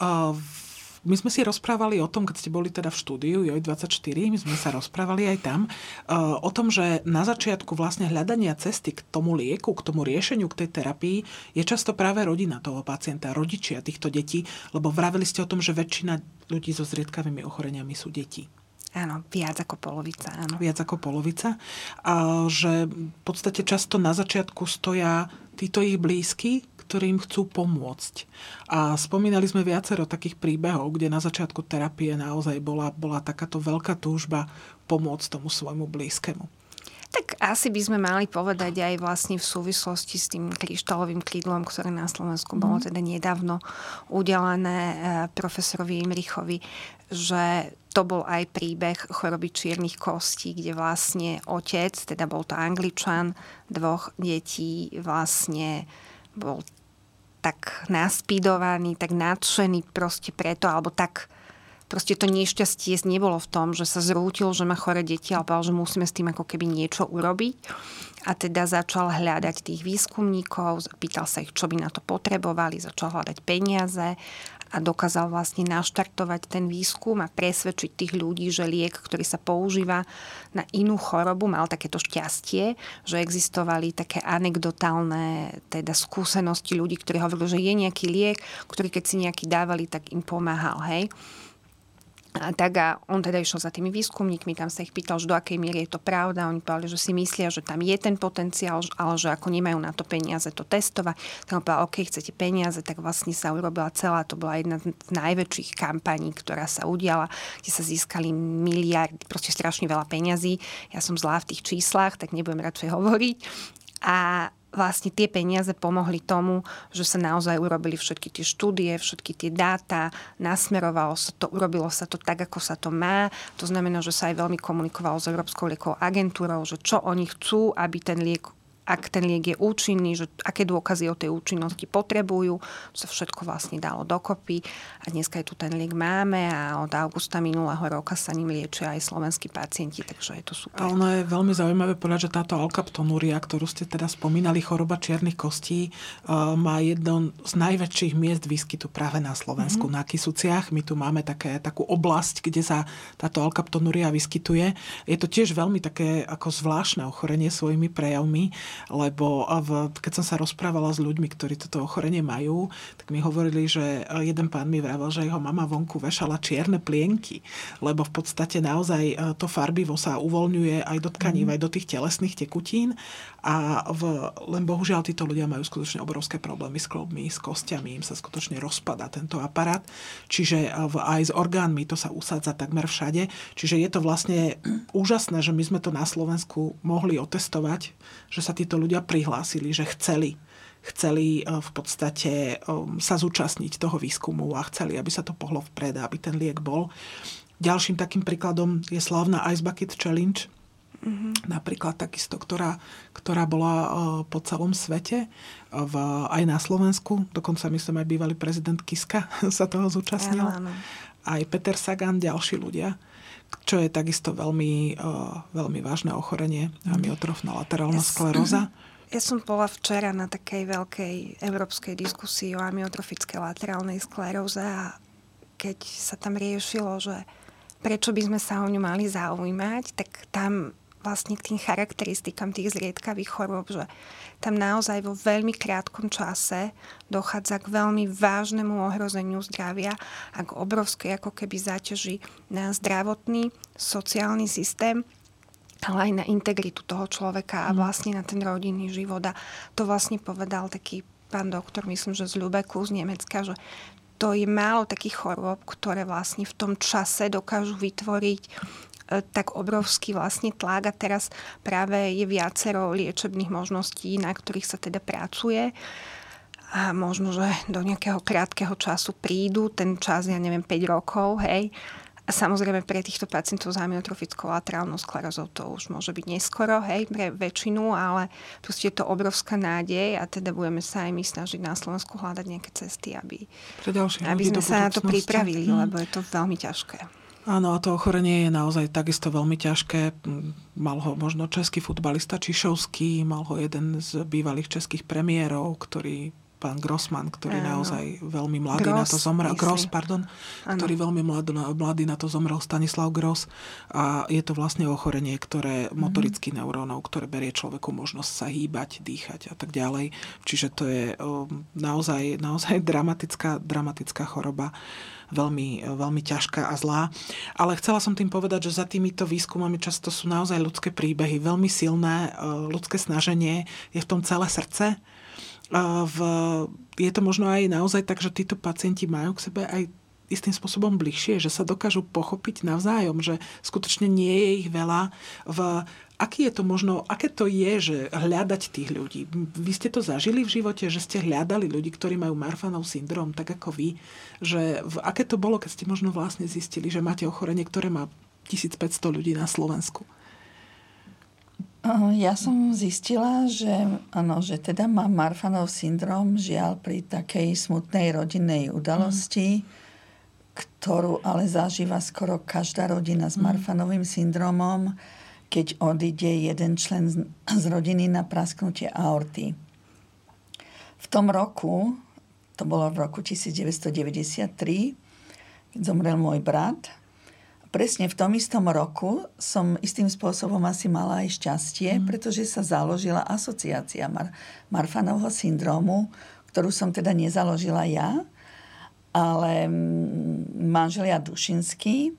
[0.01, 0.37] Uh,
[1.09, 4.57] my sme si rozprávali o tom, keď ste boli teda v štúdiu JOJ24, my sme
[4.61, 9.33] sa rozprávali aj tam, uh, o tom, že na začiatku vlastne hľadania cesty k tomu
[9.33, 11.19] lieku, k tomu riešeniu, k tej terapii
[11.57, 14.45] je často práve rodina toho pacienta, rodičia týchto detí,
[14.77, 16.21] lebo vravili ste o tom, že väčšina
[16.53, 18.45] ľudí so zriedkavými ochoreniami sú deti.
[18.97, 20.33] Áno, viac ako polovica.
[20.33, 20.57] Áno.
[20.57, 21.61] Viac ako polovica.
[22.05, 25.29] A že v podstate často na začiatku stoja
[25.61, 28.25] títo ich blízky, ktorí im chcú pomôcť.
[28.73, 34.01] A spomínali sme viacero takých príbehov, kde na začiatku terapie naozaj bola, bola takáto veľká
[34.01, 34.49] túžba
[34.89, 36.49] pomôcť tomu svojmu blízkemu.
[37.09, 41.89] Tak asi by sme mali povedať aj vlastne v súvislosti s tým kryštálovým krídlom, ktoré
[41.89, 42.85] na Slovensku bolo mhm.
[42.89, 43.61] teda nedávno
[44.13, 44.97] udelené eh,
[45.33, 46.61] profesorovi Imrichovi,
[47.09, 53.33] že to bol aj príbeh choroby čiernych kostí, kde vlastne otec, teda bol to angličan,
[53.73, 55.89] dvoch detí vlastne
[56.37, 56.63] bol
[57.39, 61.31] tak naspidovaný, tak nadšený proste preto, alebo tak
[61.89, 65.73] proste to nešťastie nebolo v tom, že sa zrútil, že má chore deti, ale povedal,
[65.73, 67.57] že musíme s tým ako keby niečo urobiť.
[68.29, 73.15] A teda začal hľadať tých výskumníkov, pýtal sa ich, čo by na to potrebovali, začal
[73.15, 74.19] hľadať peniaze
[74.73, 80.05] a dokázal vlastne naštartovať ten výskum a presvedčiť tých ľudí, že liek, ktorý sa používa
[80.53, 87.49] na inú chorobu, mal takéto šťastie, že existovali také anekdotálne teda skúsenosti ľudí, ktorí hovorili,
[87.49, 90.81] že je nejaký liek, ktorý keď si nejaký dávali, tak im pomáhal.
[90.85, 91.09] Hej.
[92.39, 95.35] A tak a on teda išiel za tými výskumníkmi, tam sa ich pýtal, že do
[95.35, 96.47] akej miery je to pravda.
[96.47, 99.91] Oni povedali, že si myslia, že tam je ten potenciál, ale že ako nemajú na
[99.91, 101.19] to peniaze to testovať.
[101.47, 104.95] Tak on povedal, OK, chcete peniaze, tak vlastne sa urobila celá, to bola jedna z
[105.11, 107.27] najväčších kampaní, ktorá sa udiala,
[107.61, 110.63] kde sa získali miliardy, proste strašne veľa peňazí.
[110.95, 113.39] Ja som zlá v tých číslach, tak nebudem radšej hovoriť.
[114.07, 116.61] A vlastne tie peniaze pomohli tomu,
[116.93, 122.05] že sa naozaj urobili všetky tie štúdie, všetky tie dáta, nasmerovalo sa to, urobilo sa
[122.05, 123.33] to tak, ako sa to má.
[123.57, 127.73] To znamená, že sa aj veľmi komunikovalo s Európskou liekovou agentúrou, že čo oni chcú,
[127.73, 128.58] aby ten liek
[128.89, 132.57] ak ten liek je účinný, že aké dôkazy o tej účinnosti potrebujú.
[132.97, 134.65] To sa všetko vlastne dalo dokopy
[135.05, 138.97] a dneska je tu ten liek máme a od augusta minulého roka sa ním liečia
[138.97, 140.81] aj slovenskí pacienti, takže je to super.
[140.81, 145.37] A ono je veľmi zaujímavé povedať, že táto alkaptonúria, ktorú ste teda spomínali, choroba čiernych
[145.37, 150.01] kostí, uh, má jedno z najväčších miest výskytu práve na Slovensku, mm-hmm.
[150.01, 150.73] na Kisuciach.
[150.73, 152.89] My tu máme také, takú oblasť, kde sa
[153.21, 154.73] táto alkaptonúria vyskytuje.
[155.05, 158.55] Je to tiež veľmi také ako zvláštne ochorenie svojimi prejavmi
[158.87, 163.67] lebo v, keď som sa rozprávala s ľuďmi, ktorí toto ochorenie majú, tak mi hovorili,
[163.67, 167.43] že jeden pán mi vravel, že jeho mama vonku vešala čierne plienky,
[167.83, 171.51] lebo v podstate naozaj e, to farbivo sa uvoľňuje aj do tkaní, mm.
[171.55, 172.95] aj do tých telesných tekutín
[173.43, 178.05] a v, len bohužiaľ títo ľudia majú skutočne obrovské problémy s klobmi, s kostiami, im
[178.07, 179.83] sa skutočne rozpada tento aparát,
[180.31, 183.27] čiže e, v, aj s orgánmi to sa usádza takmer všade,
[183.59, 184.59] čiže je to vlastne
[184.95, 187.91] úžasné, že my sme to na Slovensku mohli otestovať,
[188.31, 190.37] že sa tí títo ľudia prihlásili, že chceli
[190.85, 192.57] chceli e, v podstate e,
[193.01, 196.93] sa zúčastniť toho výskumu a chceli, aby sa to pohlo vpred, aby ten liek bol.
[197.59, 200.47] Ďalším takým príkladom je slavná Ice Bucket Challenge,
[201.05, 201.51] mm-hmm.
[201.51, 202.81] napríklad takisto, ktorá,
[203.15, 203.89] ktorá bola e,
[204.27, 205.31] po celom svete,
[205.69, 205.95] v,
[206.33, 210.47] aj na Slovensku, dokonca myslím aj bývalý prezident Kiska sa toho zúčastnil.
[210.47, 210.73] Áno, áno.
[211.29, 212.97] Aj Peter Sagan, ďalší ľudia
[213.65, 218.13] čo je takisto veľmi, uh, veľmi vážne ochorenie, amyotrofná laterálna yes.
[218.13, 218.63] skleróza.
[219.09, 225.01] Ja som bola včera na takej veľkej európskej diskusii o amyotrofickej laterálnej skleróze a
[225.57, 227.25] keď sa tam riešilo, že
[227.81, 232.75] prečo by sme sa o ňu mali zaujímať, tak tam vlastne k tým charakteristikám tých
[232.75, 233.87] zriedkavých chorôb, že
[234.43, 236.75] tam naozaj vo veľmi krátkom čase
[237.09, 239.95] dochádza k veľmi vážnemu ohrozeniu zdravia
[240.35, 242.19] a k obrovskej ako keby záťaži
[242.51, 245.07] na zdravotný, sociálny systém
[245.87, 247.77] ale aj na integritu toho človeka a mm.
[247.79, 249.23] vlastne na ten rodinný život.
[249.31, 249.39] A
[249.79, 253.55] to vlastne povedal taký pán doktor, myslím, že z Ľubeku, z Nemecka, že
[254.19, 258.43] to je málo takých chorôb, ktoré vlastne v tom čase dokážu vytvoriť
[259.09, 261.33] tak obrovský vlastne tlak a teraz
[261.65, 265.73] práve je viacero liečebných možností, na ktorých sa teda pracuje
[266.69, 271.73] a možno, že do nejakého krátkeho času prídu, ten čas, ja neviem, 5 rokov, hej,
[272.29, 277.09] a samozrejme pre týchto pacientov s amyotrofickou laterálnou sklerózou to už môže byť neskoro, hej,
[277.09, 278.29] pre väčšinu, ale
[278.61, 282.45] proste je to obrovská nádej a teda budeme sa aj my snažiť na Slovensku hľadať
[282.45, 283.49] nejaké cesty, aby,
[284.29, 285.89] aby sme sa na to pripravili, hmm.
[285.89, 287.01] lebo je to veľmi ťažké.
[287.49, 290.13] Áno, a to ochorenie je naozaj takisto veľmi ťažké.
[290.77, 296.83] Mal ho možno český futbalista Čišovský, mal ho jeden z bývalých českých premiérov, ktorý pán
[296.83, 297.79] Grossman, ktorý ano.
[297.79, 299.55] naozaj veľmi mladý Gross, na to zomrel.
[299.55, 299.63] Myslím.
[299.63, 300.21] Gross, pardon.
[300.67, 300.79] Ano.
[300.83, 303.47] Ktorý veľmi mladý, mladý na to zomrel, Stanislav Gross.
[303.95, 305.97] A je to vlastne ochorenie, ktoré mm-hmm.
[305.97, 310.11] motorický neurónov, ktoré berie človeku možnosť sa hýbať, dýchať a tak ďalej.
[310.43, 311.47] Čiže to je o,
[311.79, 314.75] naozaj, naozaj dramatická, dramatická choroba
[315.33, 317.13] veľmi, veľmi ťažká a zlá.
[317.55, 321.69] Ale chcela som tým povedať, že za týmito výskumami často sú naozaj ľudské príbehy, veľmi
[321.69, 322.33] silné
[322.73, 324.97] ľudské snaženie, je v tom celé srdce
[325.71, 326.19] v,
[326.97, 329.89] je to možno aj naozaj tak, že títo pacienti majú k sebe aj
[330.29, 335.09] istým spôsobom bližšie, že sa dokážu pochopiť navzájom, že skutočne nie je ich veľa.
[335.49, 335.59] V,
[336.21, 339.25] aký je to možno, aké to je, že hľadať tých ľudí?
[339.57, 343.57] Vy ste to zažili v živote, že ste hľadali ľudí, ktorí majú Marfanov syndrom, tak
[343.57, 343.97] ako vy?
[344.45, 348.13] Že v, aké to bolo, keď ste možno vlastne zistili, že máte ochorenie, ktoré má
[348.53, 350.05] 1500 ľudí na Slovensku?
[352.19, 353.71] Ja som zistila, že,
[354.11, 359.67] ano, že teda mám Marfanov syndrom, žiaľ pri takej smutnej rodinnej udalosti, mm.
[360.59, 363.45] ktorú ale zažíva skoro každá rodina s mhm.
[363.47, 364.99] Marfanovým syndromom,
[365.49, 369.55] keď odíde jeden člen z, z rodiny na prasknutie aorty.
[370.99, 371.95] V tom roku,
[372.59, 374.99] to bolo v roku 1993,
[375.73, 376.91] keď zomrel môj brat,
[377.69, 382.05] presne v tom istom roku som istým spôsobom asi mala aj šťastie, mm.
[382.09, 384.33] pretože sa založila asociácia Mar-
[384.73, 386.09] Marfanovho syndromu,
[386.53, 388.25] ktorú som teda nezaložila ja,
[389.13, 389.69] ale
[390.57, 392.17] manželia Dušinský.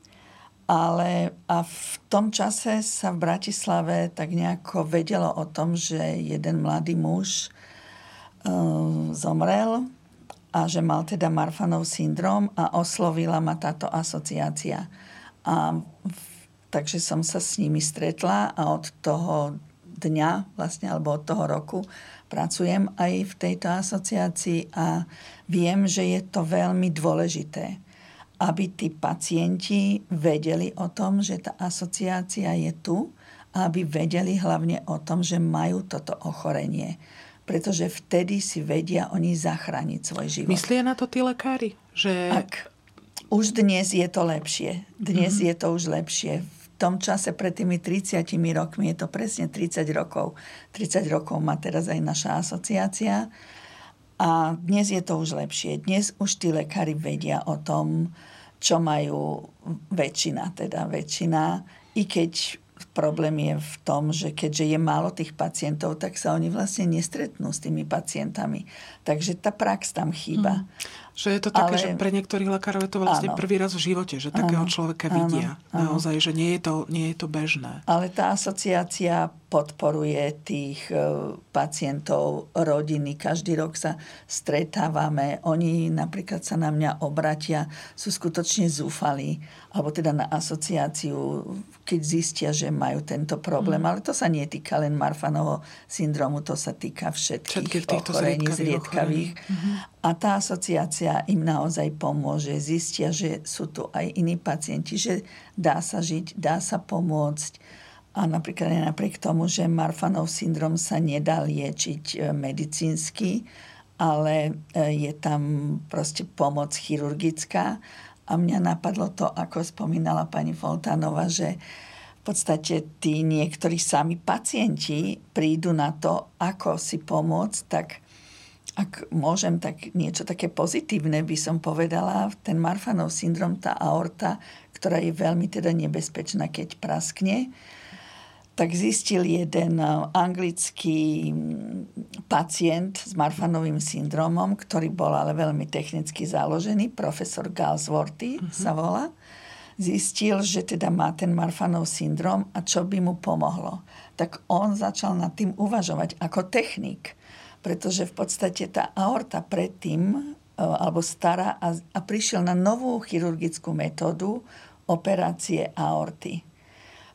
[0.69, 6.62] Ale a v tom čase sa v Bratislave tak nejako vedelo o tom, že jeden
[6.62, 7.49] mladý muž
[8.45, 9.89] uh, zomrel
[10.53, 14.85] a že mal teda Marfanov syndrom a oslovila ma táto asociácia.
[15.47, 15.80] A
[16.69, 19.58] takže som sa s nimi stretla a od toho
[19.99, 21.80] dňa vlastne, alebo od toho roku
[22.32, 25.04] pracujem aj v tejto asociácii a
[25.52, 27.75] viem, že je to veľmi dôležité,
[28.39, 33.12] aby tí pacienti vedeli o tom, že tá asociácia je tu
[33.52, 36.95] a aby vedeli hlavne o tom, že majú toto ochorenie.
[37.49, 40.54] Pretože vtedy si vedia oni zachrániť svoj život.
[40.54, 41.73] Myslia na to tí lekári?
[41.97, 42.13] Že...
[42.30, 42.68] Ak
[43.29, 44.83] už dnes je to lepšie.
[44.97, 45.47] Dnes mm-hmm.
[45.47, 46.33] je to už lepšie.
[46.41, 50.33] V tom čase pred tými 30 rokmi, je to presne 30 rokov.
[50.73, 53.29] 30 rokov má teraz aj naša asociácia.
[54.19, 55.79] A dnes je to už lepšie.
[55.79, 58.11] Dnes už tí lekári vedia o tom,
[58.59, 59.47] čo majú
[59.93, 61.63] väčšina, teda väčšina.
[61.95, 62.59] I keď
[62.99, 67.51] problém je v tom, že keďže je málo tých pacientov, tak sa oni vlastne nestretnú
[67.55, 68.67] s tými pacientami.
[69.07, 70.63] Takže tá prax tam chýba.
[70.63, 70.65] Mm.
[71.19, 71.84] Že je to také, Ale...
[71.84, 73.36] že pre niektorých lekárov je to vlastne áno.
[73.36, 74.71] prvý raz v živote, že takého áno.
[74.71, 75.60] človeka vidia.
[75.75, 75.99] Áno.
[75.99, 77.84] Naozaj, že nie je, to, nie je to bežné.
[77.84, 83.17] Ale tá asociácia podporuje tých e, pacientov, rodiny.
[83.17, 83.97] Každý rok sa
[84.29, 85.41] stretávame.
[85.43, 87.65] Oni napríklad sa na mňa obratia,
[87.97, 89.41] sú skutočne zúfalí.
[89.73, 91.45] Alebo teda na asociáciu,
[91.82, 93.82] keď zistia, že majú tento problém.
[93.82, 93.89] Mm.
[93.89, 99.34] Ale to sa netýka len Marfanovho syndromu, to sa týka všetkých, všetkých ochorení zriedkavých.
[99.34, 99.73] Mm-hmm.
[100.05, 102.56] A tá asociácia im naozaj pomôže.
[102.60, 107.60] Zistia, že sú tu aj iní pacienti, že dá sa žiť, dá sa pomôcť.
[108.17, 113.45] A napríklad aj napriek tomu, že Marfanov syndrom sa nedá liečiť e, medicínsky,
[114.02, 114.36] ale
[114.74, 115.41] e, je tam
[115.88, 117.78] proste pomoc chirurgická.
[118.30, 121.58] A mňa napadlo to, ako spomínala pani Foltánova, že
[122.19, 128.04] v podstate tí niektorí sami pacienti prídu na to, ako si pomôcť, tak
[128.79, 132.31] ak môžem, tak niečo také pozitívne by som povedala.
[132.39, 134.39] Ten Marfanov syndrom, tá aorta,
[134.71, 137.51] ktorá je veľmi teda nebezpečná, keď praskne,
[138.55, 139.79] tak zistil jeden
[140.15, 148.51] anglický mm, pacient s Marfanovým syndromom, ktorý bol ale veľmi technicky založený, profesor Galsworthy uh-huh.
[148.51, 149.11] sa volá,
[149.79, 153.83] zistil, že teda má ten Marfanov syndrom a čo by mu pomohlo.
[154.19, 157.15] Tak on začal nad tým uvažovať ako technik
[157.60, 164.43] pretože v podstate tá aorta predtým alebo stará a, a prišiel na novú chirurgickú metódu
[164.91, 166.43] operácie aorty.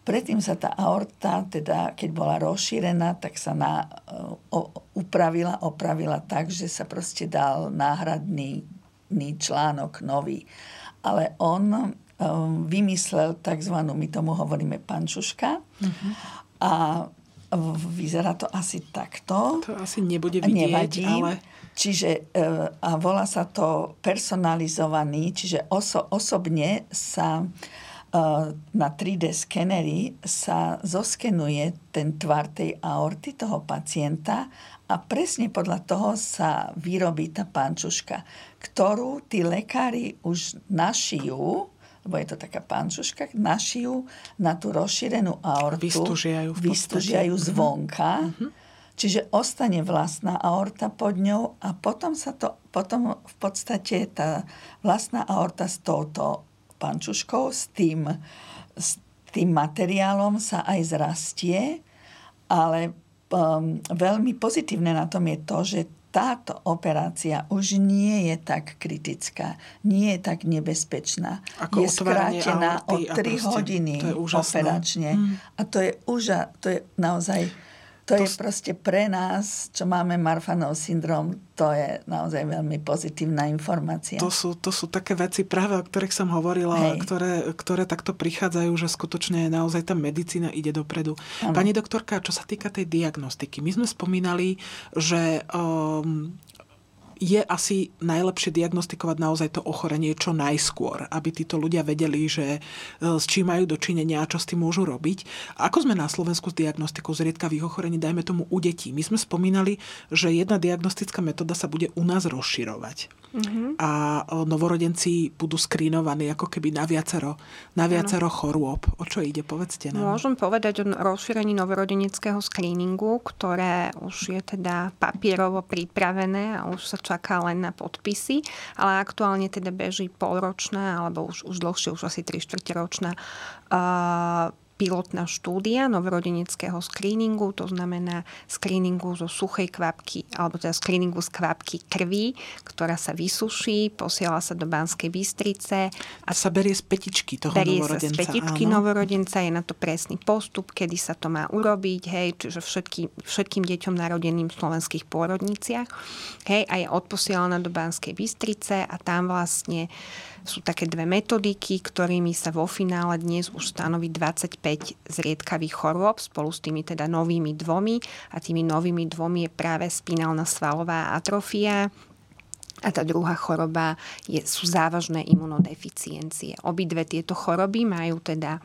[0.05, 3.89] Predtým sa tá aorta, teda keď bola rozšírená, tak sa na,
[4.53, 8.65] o, upravila, opravila tak, že sa proste dal náhradný
[9.41, 10.45] článok nový.
[11.05, 13.77] Ale on um, vymyslel tzv.
[13.81, 15.51] my tomu hovoríme pančuška.
[15.61, 16.13] Uh-huh.
[16.61, 16.73] A
[17.79, 19.63] vyzerá to asi takto.
[19.65, 21.07] To asi nebude vidieť, Nevadí.
[21.07, 21.35] ale...
[21.75, 27.43] Čiže e, a volá sa to personalizovaný, čiže oso, osobne sa
[28.79, 34.47] na 3D skenery sa zoskenuje ten tvar tej aorty toho pacienta
[34.87, 38.23] a presne podľa toho sa vyrobí tá pančuška,
[38.63, 41.74] ktorú tí lekári už našijú,
[42.05, 44.05] lebo je to taká pančuška, našijú
[44.37, 45.89] na tú rozšírenú aortu.
[45.89, 46.53] Vystúžiajú.
[46.57, 47.43] Vystúžiajú mhm.
[47.43, 48.13] zvonka.
[48.29, 48.51] Uh-huh.
[48.95, 54.47] Čiže ostane vlastná aorta pod ňou a potom sa to, potom v podstate tá
[54.87, 56.47] vlastná aorta s touto
[56.79, 58.07] pančuškou, s tým,
[58.79, 59.03] s
[59.35, 61.83] tým materiálom sa aj zrastie,
[62.47, 62.95] ale
[63.35, 65.81] um, veľmi pozitívne na tom je to, že
[66.15, 71.43] táto operácia už nie je tak kritická, nie je tak nebezpečná.
[71.59, 75.11] Ako je skrátená o 3 proste, hodiny operačne.
[75.19, 75.35] Hmm.
[75.59, 77.51] A to je, úža, to je naozaj
[78.05, 83.49] to, to je proste pre nás, čo máme Marfanov syndrom, to je naozaj veľmi pozitívna
[83.49, 84.21] informácia.
[84.21, 88.73] To sú, to sú také veci práve, o ktorých som hovorila, ktoré, ktoré takto prichádzajú,
[88.77, 91.17] že skutočne naozaj tá medicína ide dopredu.
[91.41, 91.57] Ano.
[91.57, 94.61] Pani doktorka, čo sa týka tej diagnostiky, my sme spomínali,
[94.93, 96.37] že um,
[97.19, 102.61] je asi najlepšie diagnostikovať naozaj to ochorenie čo najskôr, aby títo ľudia vedeli, že e,
[103.01, 105.27] s čím majú dočinenia a čo s tým môžu robiť.
[105.61, 108.91] Ako sme na Slovensku s diagnostikou zriedkavých ochorení, dajme tomu u detí.
[108.91, 109.79] My sme spomínali,
[110.11, 113.25] že jedna diagnostická metóda sa bude u nás rozširovať.
[113.35, 113.83] Mm-hmm.
[113.83, 117.35] A e, novorodenci budú skrínovaní ako keby na viacero,
[117.75, 118.87] na viacero chorôb.
[119.03, 120.15] O čo ide, povedzte nám.
[120.15, 126.97] Môžem povedať o rozšírení novorodeneckého screeningu, ktoré už je teda papierovo pripravené a už sa
[127.05, 128.41] čaká len na podpisy,
[128.81, 134.49] ale aktuálne teda beží polročná alebo už, už dlhšie, už asi 3 čtvrte ročná uh,
[134.75, 141.87] pilotná štúdia novorodeneckého screeningu, to znamená screeningu zo suchej kvapky, alebo teda screeningu z kvapky
[141.87, 142.35] krvi,
[142.67, 145.95] ktorá sa vysuší, posiela sa do Banskej Bystrice.
[146.27, 148.11] A sa berie z petičky toho berie novorodenca.
[148.11, 148.73] Berie sa z petičky áno.
[148.83, 153.63] novorodenca, je na to presný postup, kedy sa to má urobiť, hej, čiže všetky, všetkým
[153.63, 155.87] deťom narodeným v slovenských pôrodniciach.
[156.51, 159.87] Hej, a je odposielaná do Banskej Bystrice a tam vlastne
[160.45, 164.61] sú také dve metodiky, ktorými sa vo finále dnes už stanoví 25
[165.05, 168.01] zriedkavých chorôb spolu s tými teda novými dvomi.
[168.33, 171.93] A tými novými dvomi je práve spinálna svalová atrofia,
[172.85, 173.97] a tá druhá choroba
[174.29, 176.61] je, sú závažné imunodeficiencie.
[176.69, 178.61] Obidve tieto choroby majú teda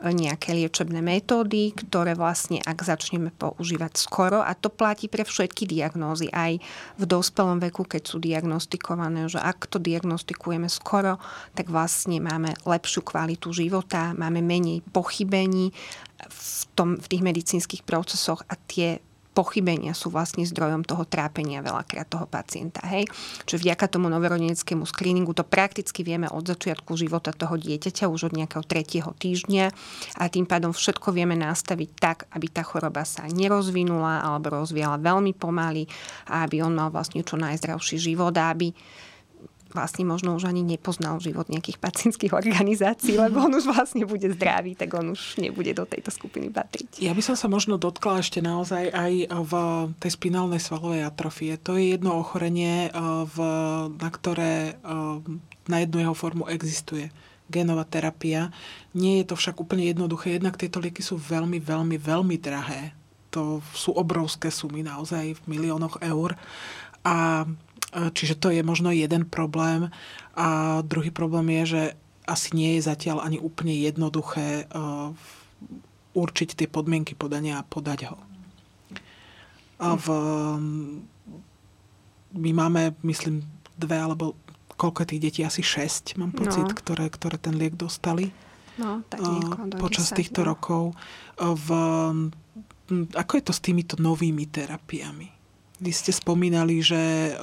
[0.00, 5.68] e, nejaké liečebné metódy, ktoré vlastne, ak začneme používať skoro, a to platí pre všetky
[5.68, 6.56] diagnózy, aj
[6.96, 11.20] v dospelom veku, keď sú diagnostikované, že ak to diagnostikujeme skoro,
[11.52, 15.76] tak vlastne máme lepšiu kvalitu života, máme menej pochybení
[16.24, 22.10] v, tom, v tých medicínskych procesoch a tie pochybenia sú vlastne zdrojom toho trápenia veľakrát
[22.10, 22.82] toho pacienta.
[22.90, 23.06] Hej?
[23.46, 28.34] Čiže vďaka tomu novorodeneckému screeningu to prakticky vieme od začiatku života toho dieťaťa, už od
[28.34, 29.66] nejakého tretieho týždňa
[30.18, 35.32] a tým pádom všetko vieme nastaviť tak, aby tá choroba sa nerozvinula alebo rozvíjala veľmi
[35.38, 35.86] pomaly
[36.26, 38.74] a aby on mal vlastne čo najzdravší život a aby
[39.70, 44.74] vlastne možno už ani nepoznal život nejakých pacientských organizácií, lebo on už vlastne bude zdravý,
[44.74, 46.98] tak on už nebude do tejto skupiny patriť.
[46.98, 49.52] Ja by som sa možno dotkla ešte naozaj aj v
[50.02, 51.56] tej spinálnej svalovej atrofie.
[51.62, 53.36] To je jedno ochorenie, eh, v,
[53.94, 57.14] na ktoré eh, na jednu jeho formu existuje
[57.50, 58.54] genová terapia.
[58.94, 62.94] Nie je to však úplne jednoduché, jednak tieto lieky sú veľmi, veľmi, veľmi drahé.
[63.34, 66.38] To sú obrovské sumy, naozaj v miliónoch eur.
[67.02, 67.46] A
[67.90, 69.90] Čiže to je možno jeden problém.
[70.38, 71.82] A druhý problém je, že
[72.28, 74.70] asi nie je zatiaľ ani úplne jednoduché
[76.14, 78.18] určiť tie podmienky podania a podať ho.
[79.80, 80.06] A v,
[82.36, 83.42] my máme, myslím,
[83.80, 84.36] dve alebo
[84.76, 86.72] koľko tých detí, asi šesť, mám pocit, no.
[86.72, 88.32] ktoré, ktoré ten liek dostali.
[88.80, 90.56] No, tak nieko, počas 10, týchto no.
[90.56, 90.82] rokov.
[91.36, 91.68] V,
[93.12, 95.39] ako je to s týmito novými terapiami?
[95.80, 97.34] Vy ste spomínali, že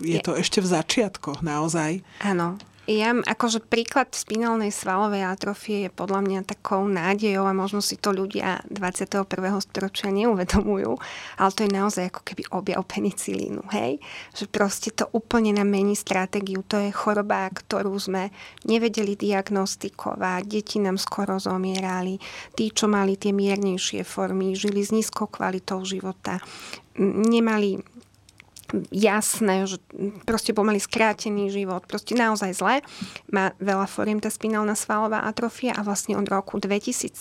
[0.00, 2.00] je to ešte v začiatkoch naozaj.
[2.24, 2.56] Áno.
[2.88, 8.16] Ja, akože príklad spinálnej svalovej atrofie je podľa mňa takou nádejou a možno si to
[8.16, 9.28] ľudia 21.
[9.60, 10.96] storočia neuvedomujú,
[11.36, 14.00] ale to je naozaj ako keby objav penicilínu, hej?
[14.32, 16.64] Že proste to úplne nám mení stratégiu.
[16.72, 18.32] To je choroba, ktorú sme
[18.64, 22.16] nevedeli diagnostikovať, deti nám skoro zomierali,
[22.56, 26.40] tí, čo mali tie miernejšie formy, žili s nízkou kvalitou života,
[26.98, 27.78] nemali
[28.92, 29.80] jasné, že
[30.28, 32.76] proste pomaly skrátený život, proste naozaj zle.
[33.32, 37.16] Má veľa foriem tá spinálna svalová atrofia a vlastne od roku 2017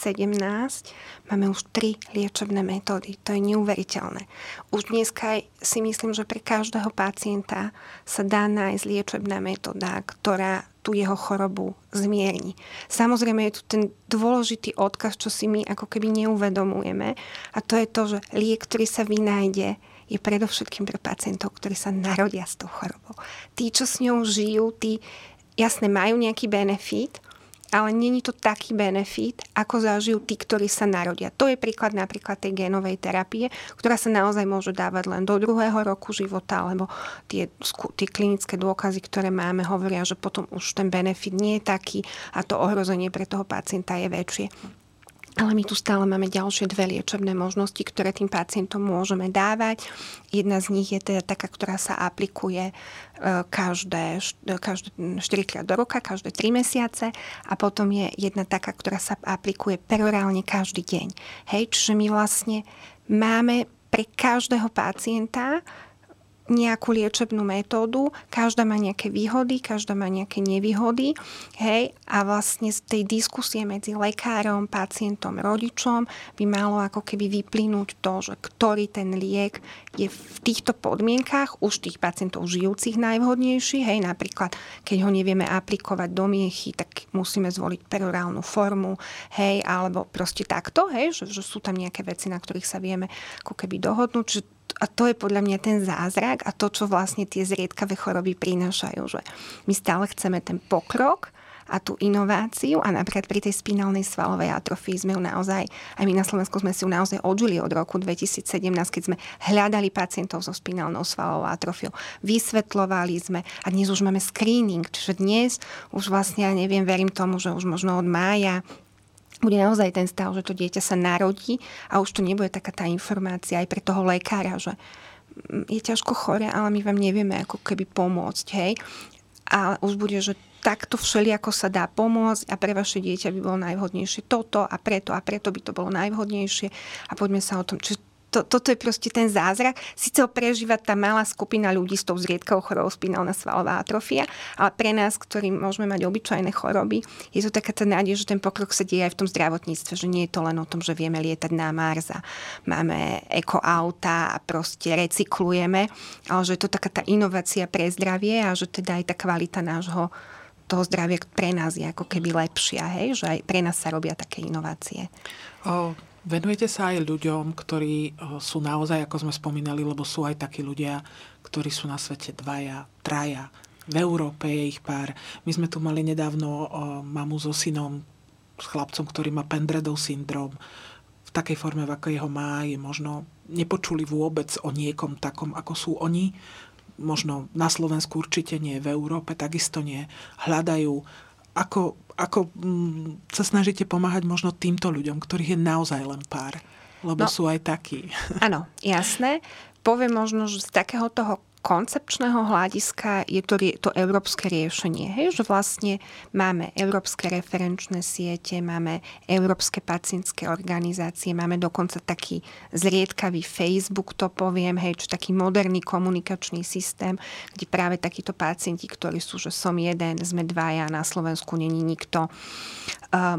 [1.32, 3.16] máme už tri liečebné metódy.
[3.24, 4.28] To je neuveriteľné.
[4.76, 7.72] Už dneska si myslím, že pre každého pacienta
[8.04, 12.56] sa dá nájsť liečebná metóda, ktorá tú jeho chorobu zmierni.
[12.88, 17.12] Samozrejme je tu ten dôležitý odkaz, čo si my ako keby neuvedomujeme
[17.52, 19.76] a to je to, že liek, ktorý sa vynájde,
[20.08, 23.16] je predovšetkým pre pacientov, ktorí sa narodia s tou chorobou.
[23.54, 25.04] Tí, čo s ňou žijú, tí
[25.60, 27.20] jasne majú nejaký benefit,
[27.72, 31.34] ale není to taký benefit, ako zažijú tí, ktorí sa narodia.
[31.36, 35.76] To je príklad napríklad tej génovej terapie, ktorá sa naozaj môže dávať len do druhého
[35.84, 36.88] roku života, alebo
[37.28, 37.52] tie,
[38.00, 42.00] tie klinické dôkazy, ktoré máme, hovoria, že potom už ten benefit nie je taký
[42.32, 44.48] a to ohrozenie pre toho pacienta je väčšie.
[45.38, 49.86] Ale my tu stále máme ďalšie dve liečebné možnosti, ktoré tým pacientom môžeme dávať.
[50.34, 52.74] Jedna z nich je teda taká, ktorá sa aplikuje e,
[53.46, 54.18] každé,
[54.58, 57.14] každé 4 krát do roka, každé 3 mesiace
[57.46, 61.08] a potom je jedna taká, ktorá sa aplikuje perorálne každý deň.
[61.54, 62.66] Hej, čiže my vlastne
[63.06, 65.62] máme pre každého pacienta
[66.48, 71.14] nejakú liečebnú metódu, každá má nejaké výhody, každá má nejaké nevýhody,
[71.60, 76.08] hej, a vlastne z tej diskusie medzi lekárom, pacientom, rodičom
[76.40, 79.60] by malo ako keby vyplynúť to, že ktorý ten liek
[80.00, 84.56] je v týchto podmienkách už tých pacientov žijúcich najvhodnejší, hej, napríklad
[84.88, 88.96] keď ho nevieme aplikovať do miechy, tak musíme zvoliť perorálnu formu,
[89.36, 93.12] hej, alebo proste takto, hej, že, že sú tam nejaké veci, na ktorých sa vieme
[93.44, 94.42] ako keby dohodnúť, že
[94.78, 99.04] a to je podľa mňa ten zázrak a to, čo vlastne tie zriedkavé choroby prinášajú.
[99.10, 99.22] Že
[99.66, 101.34] my stále chceme ten pokrok
[101.68, 105.68] a tú inováciu a napríklad pri tej spinálnej svalovej atrofii sme ju naozaj,
[106.00, 109.92] aj my na Slovensku sme si ju naozaj odžili od roku 2017, keď sme hľadali
[109.92, 111.92] pacientov so spinálnou svalovou atrofiou,
[112.24, 115.60] vysvetlovali sme a dnes už máme screening, čiže dnes
[115.92, 118.64] už vlastne, ja neviem, verím tomu, že už možno od mája
[119.42, 121.62] bude naozaj ten stav, že to dieťa sa narodí
[121.94, 124.74] a už to nebude taká tá informácia aj pre toho lekára, že
[125.50, 128.74] mm, je ťažko chore, ale my vám nevieme ako keby pomôcť, hej.
[129.48, 133.58] A už bude, že takto všelijako sa dá pomôcť a pre vaše dieťa by bolo
[133.64, 136.68] najvhodnejšie toto a preto a preto by to bolo najvhodnejšie
[137.08, 138.07] a poďme sa o tom, čiže
[138.38, 139.74] to, toto je proste ten zázrak.
[139.98, 144.70] Sice ho prežíva tá malá skupina ľudí s tou zriedkou chorobou spinálna svalová atrofia, ale
[144.78, 147.02] pre nás, ktorí môžeme mať obyčajné choroby,
[147.34, 150.06] je to taká tá nádej, že ten pokrok sa deje aj v tom zdravotníctve, že
[150.06, 152.22] nie je to len o tom, že vieme lietať na Mars a
[152.70, 155.90] máme ekoauta a proste recyklujeme,
[156.30, 159.66] ale že je to taká tá inovácia pre zdravie a že teda aj tá kvalita
[159.66, 160.14] nášho
[160.68, 163.24] toho zdravia pre nás je ako keby lepšia, hej?
[163.24, 165.08] že aj pre nás sa robia také inovácie.
[165.64, 165.96] O,
[166.28, 171.00] Venujete sa aj ľuďom, ktorí sú naozaj, ako sme spomínali, lebo sú aj takí ľudia,
[171.48, 173.48] ktorí sú na svete dvaja, traja.
[173.88, 175.16] V Európe je ich pár.
[175.48, 176.68] My sme tu mali nedávno
[177.08, 178.04] mamu so synom,
[178.60, 180.52] s chlapcom, ktorý má Pendredov syndrom.
[181.24, 185.74] V takej forme, v ako jeho má, je možno nepočuli vôbec o niekom takom, ako
[185.80, 186.36] sú oni.
[187.00, 190.04] Možno na Slovensku určite nie, v Európe takisto nie.
[190.44, 190.92] Hľadajú,
[191.58, 196.58] ako ako mm, sa snažíte pomáhať možno týmto ľuďom, ktorých je naozaj len pár?
[197.06, 198.10] Lebo no, sú aj takí.
[198.42, 199.46] Áno, jasné.
[199.86, 201.38] Poviem možno, že z takého toho
[201.68, 205.12] koncepčného hľadiska je to, to európske riešenie.
[205.12, 206.00] Hej, že vlastne
[206.32, 212.40] máme európske referenčné siete, máme európske pacientské organizácie, máme dokonca taký
[212.72, 217.20] zriedkavý Facebook, to poviem, hej, čo taký moderný komunikačný systém,
[217.52, 222.32] kde práve takíto pacienti, ktorí sú, že som jeden, sme dvaja, na Slovensku není nikto,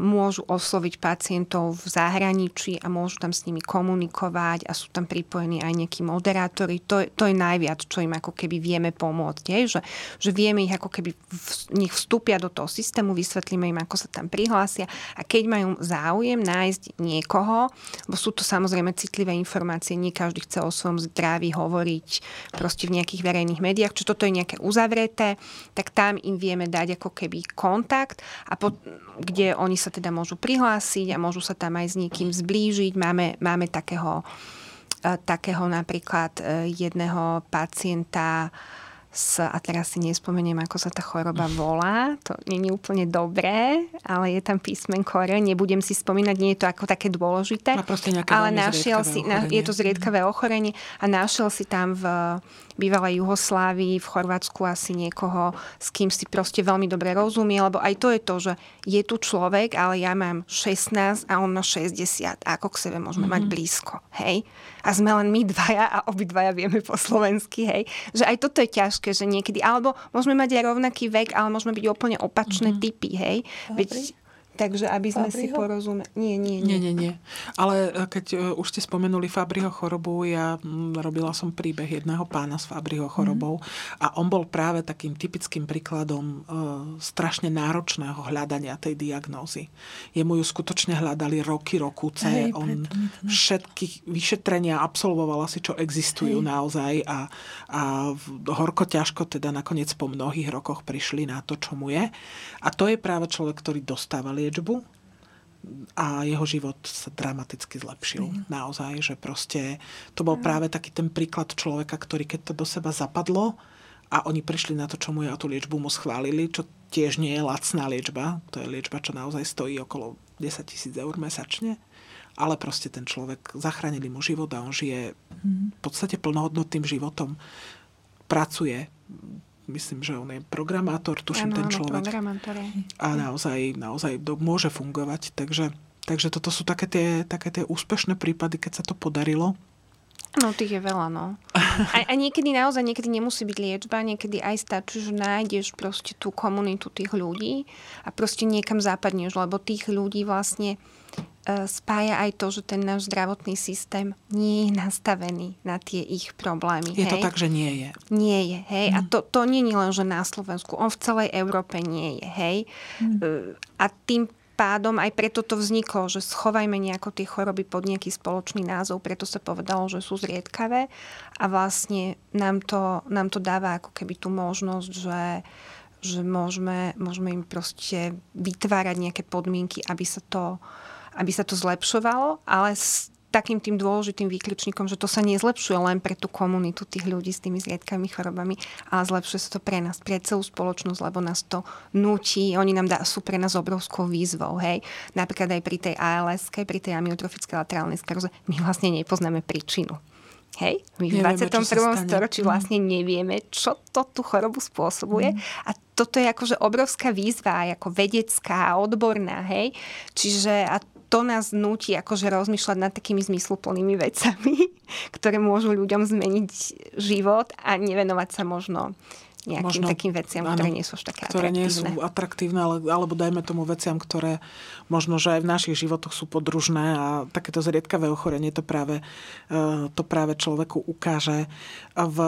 [0.01, 5.61] môžu osloviť pacientov v zahraničí a môžu tam s nimi komunikovať a sú tam pripojení
[5.61, 6.81] aj nejakí moderátori.
[6.89, 9.43] To, to je najviac, čo im ako keby vieme pomôcť.
[9.49, 9.59] Je?
[9.77, 9.81] Že,
[10.19, 14.07] že vieme ich ako keby v, nich vstúpia do toho systému, vysvetlíme im, ako sa
[14.11, 17.71] tam prihlásia a keď majú záujem nájsť niekoho,
[18.05, 22.09] bo sú to samozrejme citlivé informácie, nie každý chce o svojom zdraví hovoriť
[22.53, 25.39] proste v nejakých verejných médiách, čiže toto je nejaké uzavreté,
[25.73, 28.75] tak tam im vieme dať ako keby kontakt a po,
[29.19, 32.93] kde oni sa teda môžu prihlásiť a môžu sa tam aj s niekým zblížiť.
[32.95, 34.23] Máme, máme takého,
[35.01, 38.51] takého napríklad e, jedného pacienta,
[39.09, 44.37] s, a teraz si nespomeniem, ako sa tá choroba volá, to je úplne dobré, ale
[44.37, 47.73] je tam písmenko R, nebudem si spomínať, nie je to ako také dôležité.
[48.29, 52.05] ale našiel si, na, je to zriedkavé ochorenie a našiel si tam v
[52.77, 57.93] bývalej Juhoslávii, v Chorvátsku asi niekoho, s kým si proste veľmi dobre rozumie, lebo aj
[57.99, 58.53] to je to, že
[58.87, 63.01] je tu človek, ale ja mám 16 a on má 60 a ako k sebe
[63.01, 63.35] môžeme mm-hmm.
[63.35, 63.51] mať mhm.
[63.51, 64.45] blízko, hej?
[64.83, 67.83] A sme len my dvaja a obidvaja vieme po slovensky, hej?
[68.13, 71.75] Že aj toto je ťažké, že niekedy, alebo môžeme mať aj rovnaký vek, ale môžeme
[71.75, 72.83] byť úplne opačné mm-hmm.
[72.83, 73.37] typy, hej?
[73.73, 74.13] Veď
[74.59, 75.39] Takže aby sme Fabriho?
[75.39, 76.09] si porozumeli.
[76.19, 76.75] Nie, nie, nie.
[76.75, 77.13] Nie, nie, nie.
[77.55, 82.27] Ale e, keď uh, už ste spomenuli Fabriho chorobu, ja m, robila som príbeh jedného
[82.27, 84.03] pána s Fabriho chorobou mm.
[84.03, 89.71] a on bol práve takým typickým príkladom uh, strašne náročného hľadania tej diagnózy.
[90.11, 92.27] Jemu ju skutočne hľadali roky, rokúce.
[92.27, 92.83] Hej, on
[93.23, 96.49] všetky vyšetrenia absolvoval asi, čo existujú Hej.
[96.51, 97.31] naozaj a,
[97.71, 97.81] a
[98.51, 102.03] horko ťažko teda nakoniec po mnohých rokoch prišli na to, čo mu je.
[102.59, 104.81] A to je práve človek, ktorý dostával liečbu
[105.93, 108.25] a jeho život sa dramaticky zlepšil.
[108.25, 108.41] Mm.
[108.49, 109.77] Naozaj, že proste
[110.15, 110.43] to bol mm.
[110.43, 113.59] práve taký ten príklad človeka, ktorý keď to do seba zapadlo
[114.09, 117.21] a oni prišli na to, čo mu je a tú liečbu mu schválili, čo tiež
[117.21, 118.41] nie je lacná liečba.
[118.55, 121.77] To je liečba, čo naozaj stojí okolo 10 tisíc eur mesačne.
[122.39, 125.77] Ale proste ten človek, zachránili mu život a on žije mm.
[125.77, 127.35] v podstate plnohodnotným životom.
[128.31, 128.87] Pracuje,
[129.69, 132.03] myslím, že on je programátor, tuším ano, ten človek.
[132.97, 135.31] A naozaj, naozaj môže fungovať.
[135.37, 135.71] Takže,
[136.09, 139.53] takže toto sú také tie, také tie úspešné prípady, keď sa to podarilo.
[140.37, 141.41] No, tých je veľa, no.
[141.95, 146.29] A, a niekedy naozaj, niekedy nemusí byť liečba, niekedy aj stačí, že nájdeš proste tú
[146.29, 147.63] komunitu tých ľudí
[148.03, 150.75] a proste niekam západneš, lebo tých ľudí vlastne
[151.49, 156.35] E, spája aj to, že ten náš zdravotný systém nie je nastavený na tie ich
[156.37, 156.93] problémy.
[156.93, 157.13] Je hej?
[157.15, 157.89] to tak, že nie je.
[158.13, 158.87] Nie je, hej.
[158.91, 158.95] Mm.
[158.95, 160.77] A to, to nie je len, že na Slovensku.
[160.77, 162.57] On v celej Európe nie je, hej.
[163.01, 163.57] Mm.
[163.81, 164.29] A tým
[164.59, 169.23] pádom aj preto to vzniklo, že schovajme nejako tie choroby pod nejaký spoločný názov, preto
[169.23, 170.91] sa povedalo, že sú zriedkavé
[171.39, 175.23] a vlastne nám to, nám to dáva ako keby tú možnosť, že,
[176.03, 180.59] že môžeme, môžeme im proste vytvárať nejaké podmienky, aby sa to
[181.19, 182.79] aby sa to zlepšovalo, ale
[183.29, 187.41] takým tým dôležitým výkričníkom, že to sa nezlepšuje len pre tú komunitu tých ľudí s
[187.41, 188.57] tými zriedkavými chorobami,
[188.89, 191.61] ale zlepšuje sa to pre nás, pre celú spoločnosť, lebo nás to
[191.93, 194.81] nutí, oni nám dá, sú pre nás obrovskou výzvou, hej.
[195.13, 199.97] Napríklad aj pri tej ALS, pri tej amyotrofickej laterálnej skleróze, my vlastne nepoznáme príčinu.
[200.57, 202.09] Hej, my v nevieme, 21.
[202.09, 205.31] storočí vlastne nevieme, čo to tú chorobu spôsobuje.
[205.31, 205.39] Mm.
[205.39, 209.71] A toto je akože obrovská výzva, ako vedecká, odborná, hej.
[210.17, 214.69] Čiže a to nás nutí akože rozmýšľať nad takými zmysluplnými vecami,
[215.15, 216.51] ktoré môžu ľuďom zmeniť
[216.95, 218.93] život a nevenovať sa možno
[219.47, 221.63] nejakým možno, takým veciam, áno, ktoré nie sú až také ktoré atraktívne.
[221.63, 224.43] nie sú atraktívne, ale, alebo dajme tomu veciam, ktoré
[224.91, 229.87] možno, že aj v našich životoch sú podružné a takéto zriedkavé ochorenie to práve, eh,
[229.95, 231.49] to práve človeku ukáže.
[231.95, 232.19] V,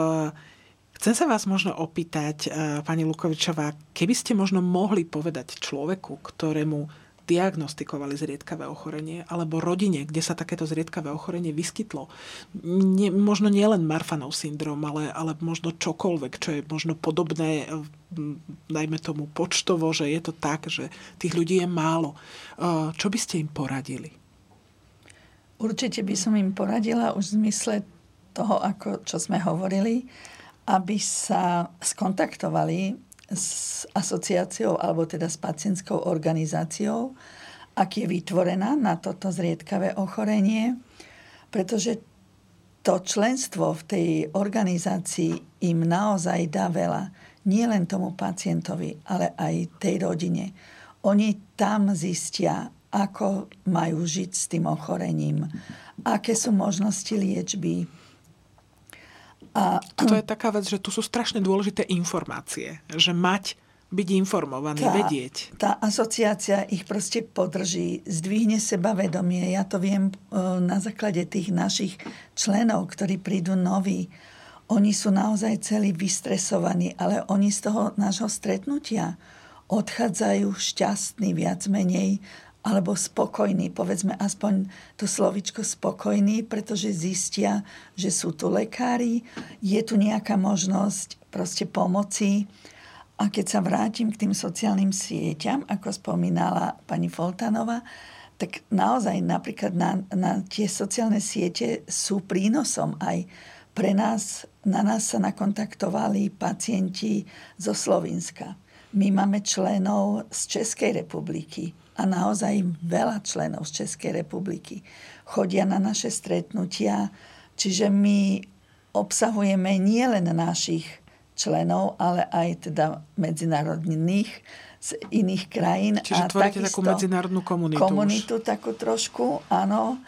[1.02, 7.01] Chcem sa vás možno opýtať, eh, pani Lukovičová, keby ste možno mohli povedať človeku, ktorému
[7.22, 12.10] diagnostikovali zriedkavé ochorenie, alebo rodine, kde sa takéto zriedkavé ochorenie vyskytlo.
[12.66, 17.70] Nie, možno nielen Marfanov syndrom, ale, ale možno čokoľvek, čo je možno podobné,
[18.66, 20.90] dajme tomu počtovo, že je to tak, že
[21.22, 22.18] tých ľudí je málo.
[22.98, 24.10] Čo by ste im poradili?
[25.62, 27.74] Určite by som im poradila už v zmysle
[28.34, 30.02] toho, ako, čo sme hovorili,
[30.66, 32.98] aby sa skontaktovali
[33.32, 37.16] s asociáciou alebo teda s pacientskou organizáciou,
[37.72, 40.76] ak je vytvorená na toto zriedkavé ochorenie,
[41.48, 42.00] pretože
[42.82, 47.14] to členstvo v tej organizácii im naozaj dá veľa.
[47.46, 50.50] Nie len tomu pacientovi, ale aj tej rodine.
[51.06, 55.46] Oni tam zistia, ako majú žiť s tým ochorením,
[56.04, 57.86] aké sú možnosti liečby,
[59.52, 59.80] a...
[60.00, 62.80] To je taká vec, že tu sú strašne dôležité informácie.
[62.88, 63.44] Že mať,
[63.92, 65.34] byť informovaný, tá, vedieť.
[65.60, 69.52] Tá asociácia ich proste podrží, zdvihne sebavedomie.
[69.52, 70.12] Ja to viem e,
[70.64, 72.00] na základe tých našich
[72.32, 74.08] členov, ktorí prídu noví.
[74.72, 79.20] Oni sú naozaj celí vystresovaní, ale oni z toho nášho stretnutia
[79.68, 82.24] odchádzajú šťastní viac menej
[82.62, 87.66] alebo spokojní, povedzme aspoň to slovičko spokojní, pretože zistia,
[87.98, 89.26] že sú tu lekári,
[89.58, 92.46] je tu nejaká možnosť proste pomoci.
[93.18, 97.82] A keď sa vrátim k tým sociálnym sieťam, ako spomínala pani Foltanova,
[98.38, 103.26] tak naozaj napríklad na, na tie sociálne siete sú prínosom aj
[103.74, 107.26] pre nás, na nás sa nakontaktovali pacienti
[107.58, 108.54] zo Slovenska.
[108.98, 114.80] My máme členov z Českej republiky a naozaj veľa členov z Českej republiky.
[115.28, 117.12] Chodia na naše stretnutia,
[117.56, 118.40] čiže my
[118.92, 120.84] obsahujeme nielen našich
[121.36, 124.30] členov, ale aj teda medzinárodných
[124.82, 125.94] z iných krajín.
[126.02, 127.78] Čiže a tvoríte takú medzinárodnú komunitu.
[127.78, 128.44] Komunitu už.
[128.44, 130.02] takú trošku, áno.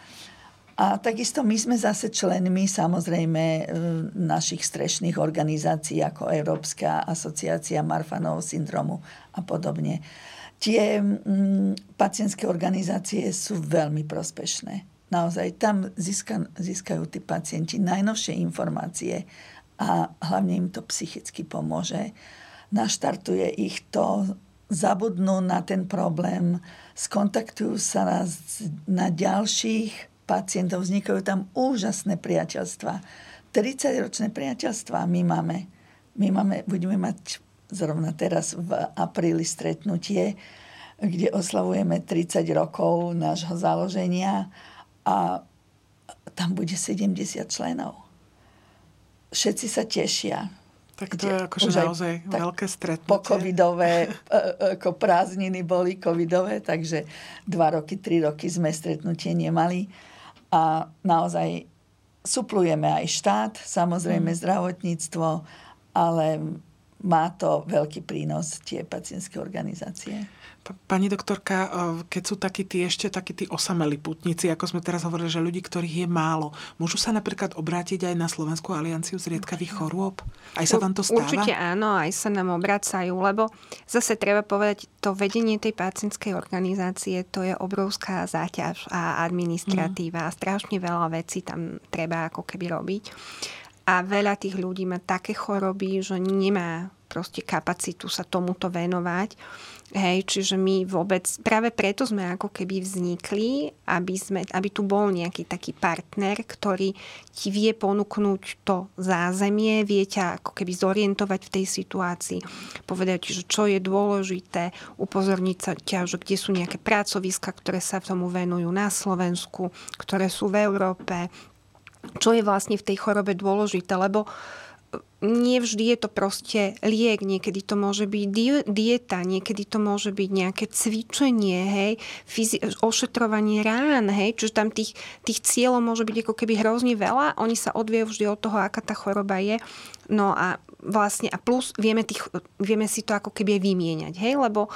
[0.75, 3.63] A takisto my sme zase členmi samozrejme e,
[4.11, 8.99] našich strešných organizácií ako Európska asociácia Marfanov syndromu
[9.31, 10.03] a podobne.
[10.59, 14.87] Tie mm, pacientské organizácie sú veľmi prospešné.
[15.13, 19.23] Naozaj tam získa, získajú tí pacienti najnovšie informácie
[19.77, 22.15] a hlavne im to psychicky pomôže.
[22.73, 24.35] Naštartuje ich to,
[24.65, 26.57] zabudnú na ten problém,
[26.97, 28.19] skontaktujú sa na,
[28.89, 32.93] na ďalších pacientov, vznikajú tam úžasné priateľstva.
[33.53, 35.57] 30-ročné priateľstva my máme.
[36.17, 40.37] My máme, budeme mať zrovna teraz v apríli stretnutie,
[41.01, 44.47] kde oslavujeme 30 rokov nášho založenia
[45.03, 45.43] a
[46.35, 47.15] tam bude 70
[47.47, 48.05] členov.
[49.31, 50.47] Všetci sa tešia.
[50.95, 53.11] Tak to je akože naozaj veľké stretnutie.
[53.11, 57.03] Po covidové, e, e, ako prázdniny boli covidové, takže
[57.43, 59.91] dva roky, tri roky sme stretnutie nemali
[60.55, 61.67] a naozaj
[62.23, 64.39] suplujeme aj štát, samozrejme mm.
[64.39, 65.27] zdravotníctvo,
[65.91, 66.25] ale
[67.05, 70.25] má to veľký prínos tie pacientské organizácie.
[70.65, 71.69] Pani doktorka,
[72.09, 75.61] keď sú takí tí ešte takí tí osamelí putníci, ako sme teraz hovorili, že ľudí,
[75.61, 80.25] ktorých je málo, môžu sa napríklad obrátiť aj na Slovenskú alianciu zriedkavých chorôb?
[80.57, 81.21] Aj sa vám to stáva?
[81.21, 83.53] Určite áno, aj sa nám obracajú, lebo
[83.85, 90.27] zase treba povedať, to vedenie tej pacientskej organizácie, to je obrovská záťaž a administratíva mm.
[90.33, 93.03] a strašne veľa vecí tam treba ako keby robiť.
[93.85, 99.37] A veľa tých ľudí má také choroby, že nemá proste kapacitu sa tomuto venovať.
[99.95, 105.13] Hej, čiže my vôbec, práve preto sme ako keby vznikli, aby, sme, aby tu bol
[105.13, 106.91] nejaký taký partner, ktorý
[107.31, 112.41] ti vie ponúknuť to zázemie, vie ťa ako keby zorientovať v tej situácii,
[112.89, 118.01] povedať, že čo je dôležité, upozorniť sa ťa, že kde sú nejaké pracoviska, ktoré sa
[118.01, 119.69] tomu venujú na Slovensku,
[120.01, 121.29] ktoré sú v Európe,
[122.19, 124.29] čo je vlastne v tej chorobe dôležité, lebo
[125.25, 128.25] nie vždy je to proste liek, niekedy to môže byť
[128.69, 131.91] dieta, niekedy to môže byť nejaké cvičenie, hej,
[132.29, 134.93] fyzi- ošetrovanie rán, hej, čiže tam tých,
[135.25, 138.83] tých cieľov môže byť ako keby hrozne veľa, oni sa odviejú vždy od toho, aká
[138.85, 139.57] tá choroba je,
[140.11, 142.29] no a vlastne a plus vieme, tých,
[142.61, 144.69] vieme si to ako keby vymieňať, hej, lebo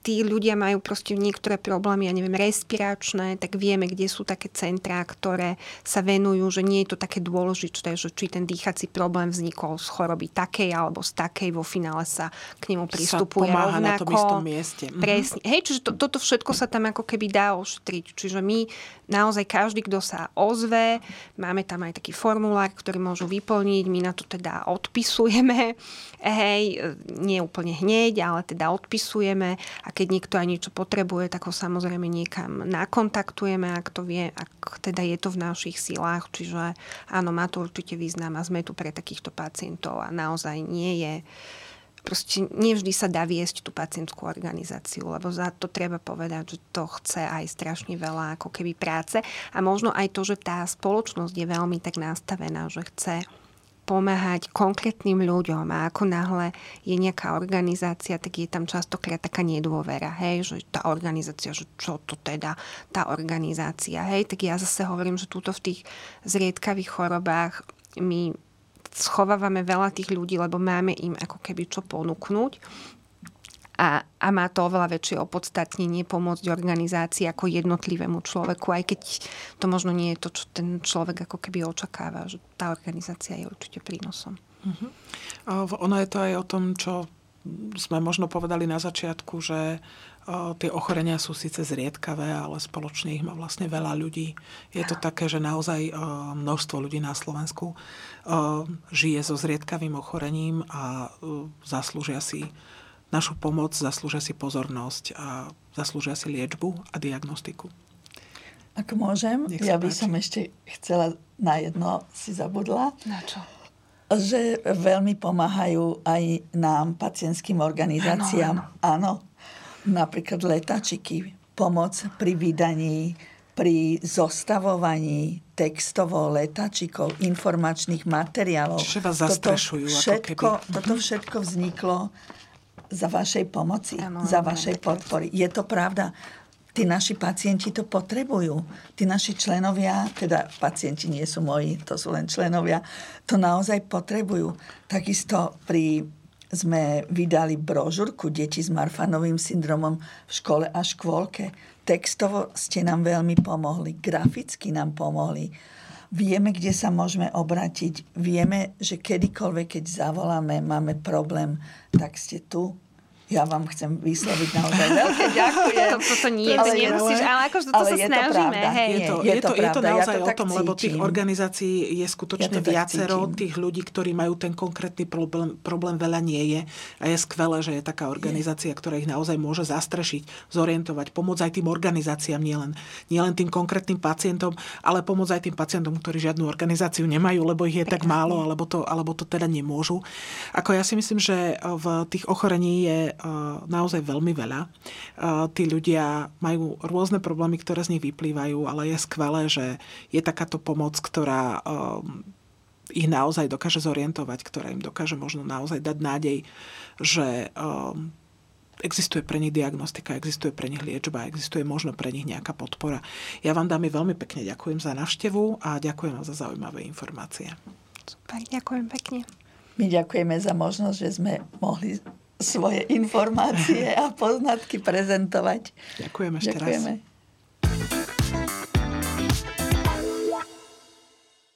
[0.00, 5.04] tí ľudia majú proste niektoré problémy, ja neviem, respiračné, tak vieme, kde sú také centrá,
[5.04, 9.76] ktoré sa venujú, že nie je to také dôležité, že či ten dýchací problém vznikol
[9.76, 13.84] z choroby takej alebo z takej, vo finále sa k nemu pristupuje sa rovnako.
[13.84, 14.84] na tom istom mieste.
[14.88, 15.00] Mhm.
[15.00, 15.40] Presne.
[15.44, 18.16] Hej, čiže to, toto všetko sa tam ako keby dá ošetriť.
[18.16, 18.64] Čiže my
[19.12, 21.04] naozaj každý, kto sa ozve,
[21.36, 25.76] máme tam aj taký formulár, ktorý môžu vyplniť, my na to teda odpisujeme,
[26.40, 26.80] hej,
[27.20, 32.08] nie úplne hneď, ale teda odpisujeme a keď niekto aj niečo potrebuje, tak ho samozrejme
[32.08, 36.32] niekam nakontaktujeme, ak to vie, ak teda je to v našich silách.
[36.32, 36.72] Čiže
[37.12, 41.14] áno, má to určite význam a sme tu pre takýchto pacientov a naozaj nie je
[42.02, 46.84] proste nevždy sa dá viesť tú pacientskú organizáciu, lebo za to treba povedať, že to
[47.00, 49.22] chce aj strašne veľa ako keby práce.
[49.54, 53.16] A možno aj to, že tá spoločnosť je veľmi tak nastavená, že chce
[53.82, 55.66] pomáhať konkrétnym ľuďom.
[55.74, 56.54] A ako náhle
[56.86, 61.98] je nejaká organizácia, tak je tam častokrát taká nedôvera, hej, že tá organizácia, že čo
[62.06, 62.54] to teda
[62.94, 65.80] tá organizácia, hej, tak ja zase hovorím, že túto v tých
[66.22, 67.66] zriedkavých chorobách
[67.98, 68.32] my
[68.92, 72.52] schovávame veľa tých ľudí, lebo máme im ako keby čo ponúknuť
[73.82, 79.00] a, a má to oveľa väčšie opodstatnenie pomôcť organizácii ako jednotlivému človeku, aj keď
[79.56, 83.48] to možno nie je to, čo ten človek ako keby očakáva, že tá organizácia je
[83.48, 84.36] určite prínosom.
[84.62, 85.66] Uh-huh.
[85.88, 87.08] Ono je to aj o tom, čo
[87.74, 89.82] sme možno povedali na začiatku, že
[90.58, 94.38] tie ochorenia sú síce zriedkavé, ale spoločne ich má vlastne veľa ľudí.
[94.70, 95.90] Je to také, že naozaj
[96.38, 97.74] množstvo ľudí na Slovensku
[98.94, 101.10] žije so zriedkavým ochorením a
[101.66, 102.46] zaslúžia si
[103.12, 107.68] našu pomoc, zaslúžia si pozornosť a zaslúžia si liečbu a diagnostiku.
[108.72, 112.96] Ak môžem, ja by som ešte chcela na jedno si zabudla.
[113.04, 113.36] Na čo?
[114.08, 118.72] Že veľmi pomáhajú aj nám, pacientským organizáciám.
[118.80, 119.24] Áno, áno.
[119.88, 123.14] Napríklad letačiky, pomoc pri vydaní
[123.52, 128.80] pri zostavovaní textovo letačikov, informačných materiálov.
[128.80, 129.86] Čiže vás zastrešujú.
[129.92, 130.72] Toto všetko, ako keby.
[130.72, 131.98] toto všetko vzniklo
[132.92, 135.28] za vašej pomoci, Áno, za vašej podpory.
[135.32, 136.12] Je to pravda.
[136.72, 138.56] Tí naši pacienti to potrebujú.
[138.96, 142.80] Tí naši členovia, teda pacienti nie sú moji, to sú len členovia,
[143.28, 144.56] to naozaj potrebujú.
[144.88, 146.00] Takisto pri
[146.52, 151.48] sme vydali brožurku Deti s Marfanovým syndromom v škole a škôlke.
[151.82, 155.48] Textovo ste nám veľmi pomohli, graficky nám pomohli.
[156.12, 158.12] Vieme, kde sa môžeme obratiť.
[158.20, 161.56] Vieme, že kedykoľvek, keď zavoláme, máme problém,
[161.88, 162.76] tak ste tu.
[163.32, 165.88] Ja vám chcem vysloviť naozaj veľké ďakujem.
[165.92, 168.52] To, toto nie, Ale to je- nemusíš, ale akože to ale sa je to snažíme,
[168.54, 168.68] pravda.
[168.72, 168.88] hej.
[168.88, 170.48] Je to, Nie, je, je to, to je to pravda, ja naozaj to o tom,
[170.52, 171.00] lebo tých cítim.
[171.02, 173.38] organizácií je skutočne Ja to viacero, cítim.
[173.38, 176.60] tých ľudí, ktorí majú ten konkrétny problém, problém veľa nie je.
[176.98, 181.52] A je skvelé, že je taká organizácia, ktorá ich naozaj môže zastrešiť, zorientovať, pomôcť aj
[181.54, 182.72] tým organizáciám, nielen,
[183.08, 187.76] nielen tým konkrétnym pacientom, ale pomôcť aj tým pacientom, ktorí žiadnu organizáciu nemajú, lebo ich
[187.76, 190.00] je tak málo, alebo to, alebo to teda nemôžu.
[190.52, 192.98] Ako ja si myslím, že v tých ochorení je
[193.70, 194.60] naozaj veľmi veľa.
[195.54, 199.78] Tí ľudia majú rôzne problémy, ktoré z nich vyplývajú, ale je skvelé, že
[200.10, 202.32] je takáto pomoc, ktorá eh,
[202.92, 206.38] ich naozaj dokáže zorientovať, ktorá im dokáže možno naozaj dať nádej,
[207.00, 208.12] že um,
[208.84, 213.00] existuje pre nich diagnostika, existuje pre nich liečba, existuje možno pre nich nejaká podpora.
[213.40, 217.54] Ja vám dámy veľmi pekne ďakujem za návštevu a ďakujem vám za zaujímavé informácie.
[218.04, 219.20] Super, ďakujem pekne.
[219.80, 221.96] My ďakujeme za možnosť, že sme mohli
[222.42, 225.72] svoje informácie a poznatky prezentovať.
[226.02, 226.68] Ďakujem ešte raz.
[226.68, 227.11] Ďakujeme.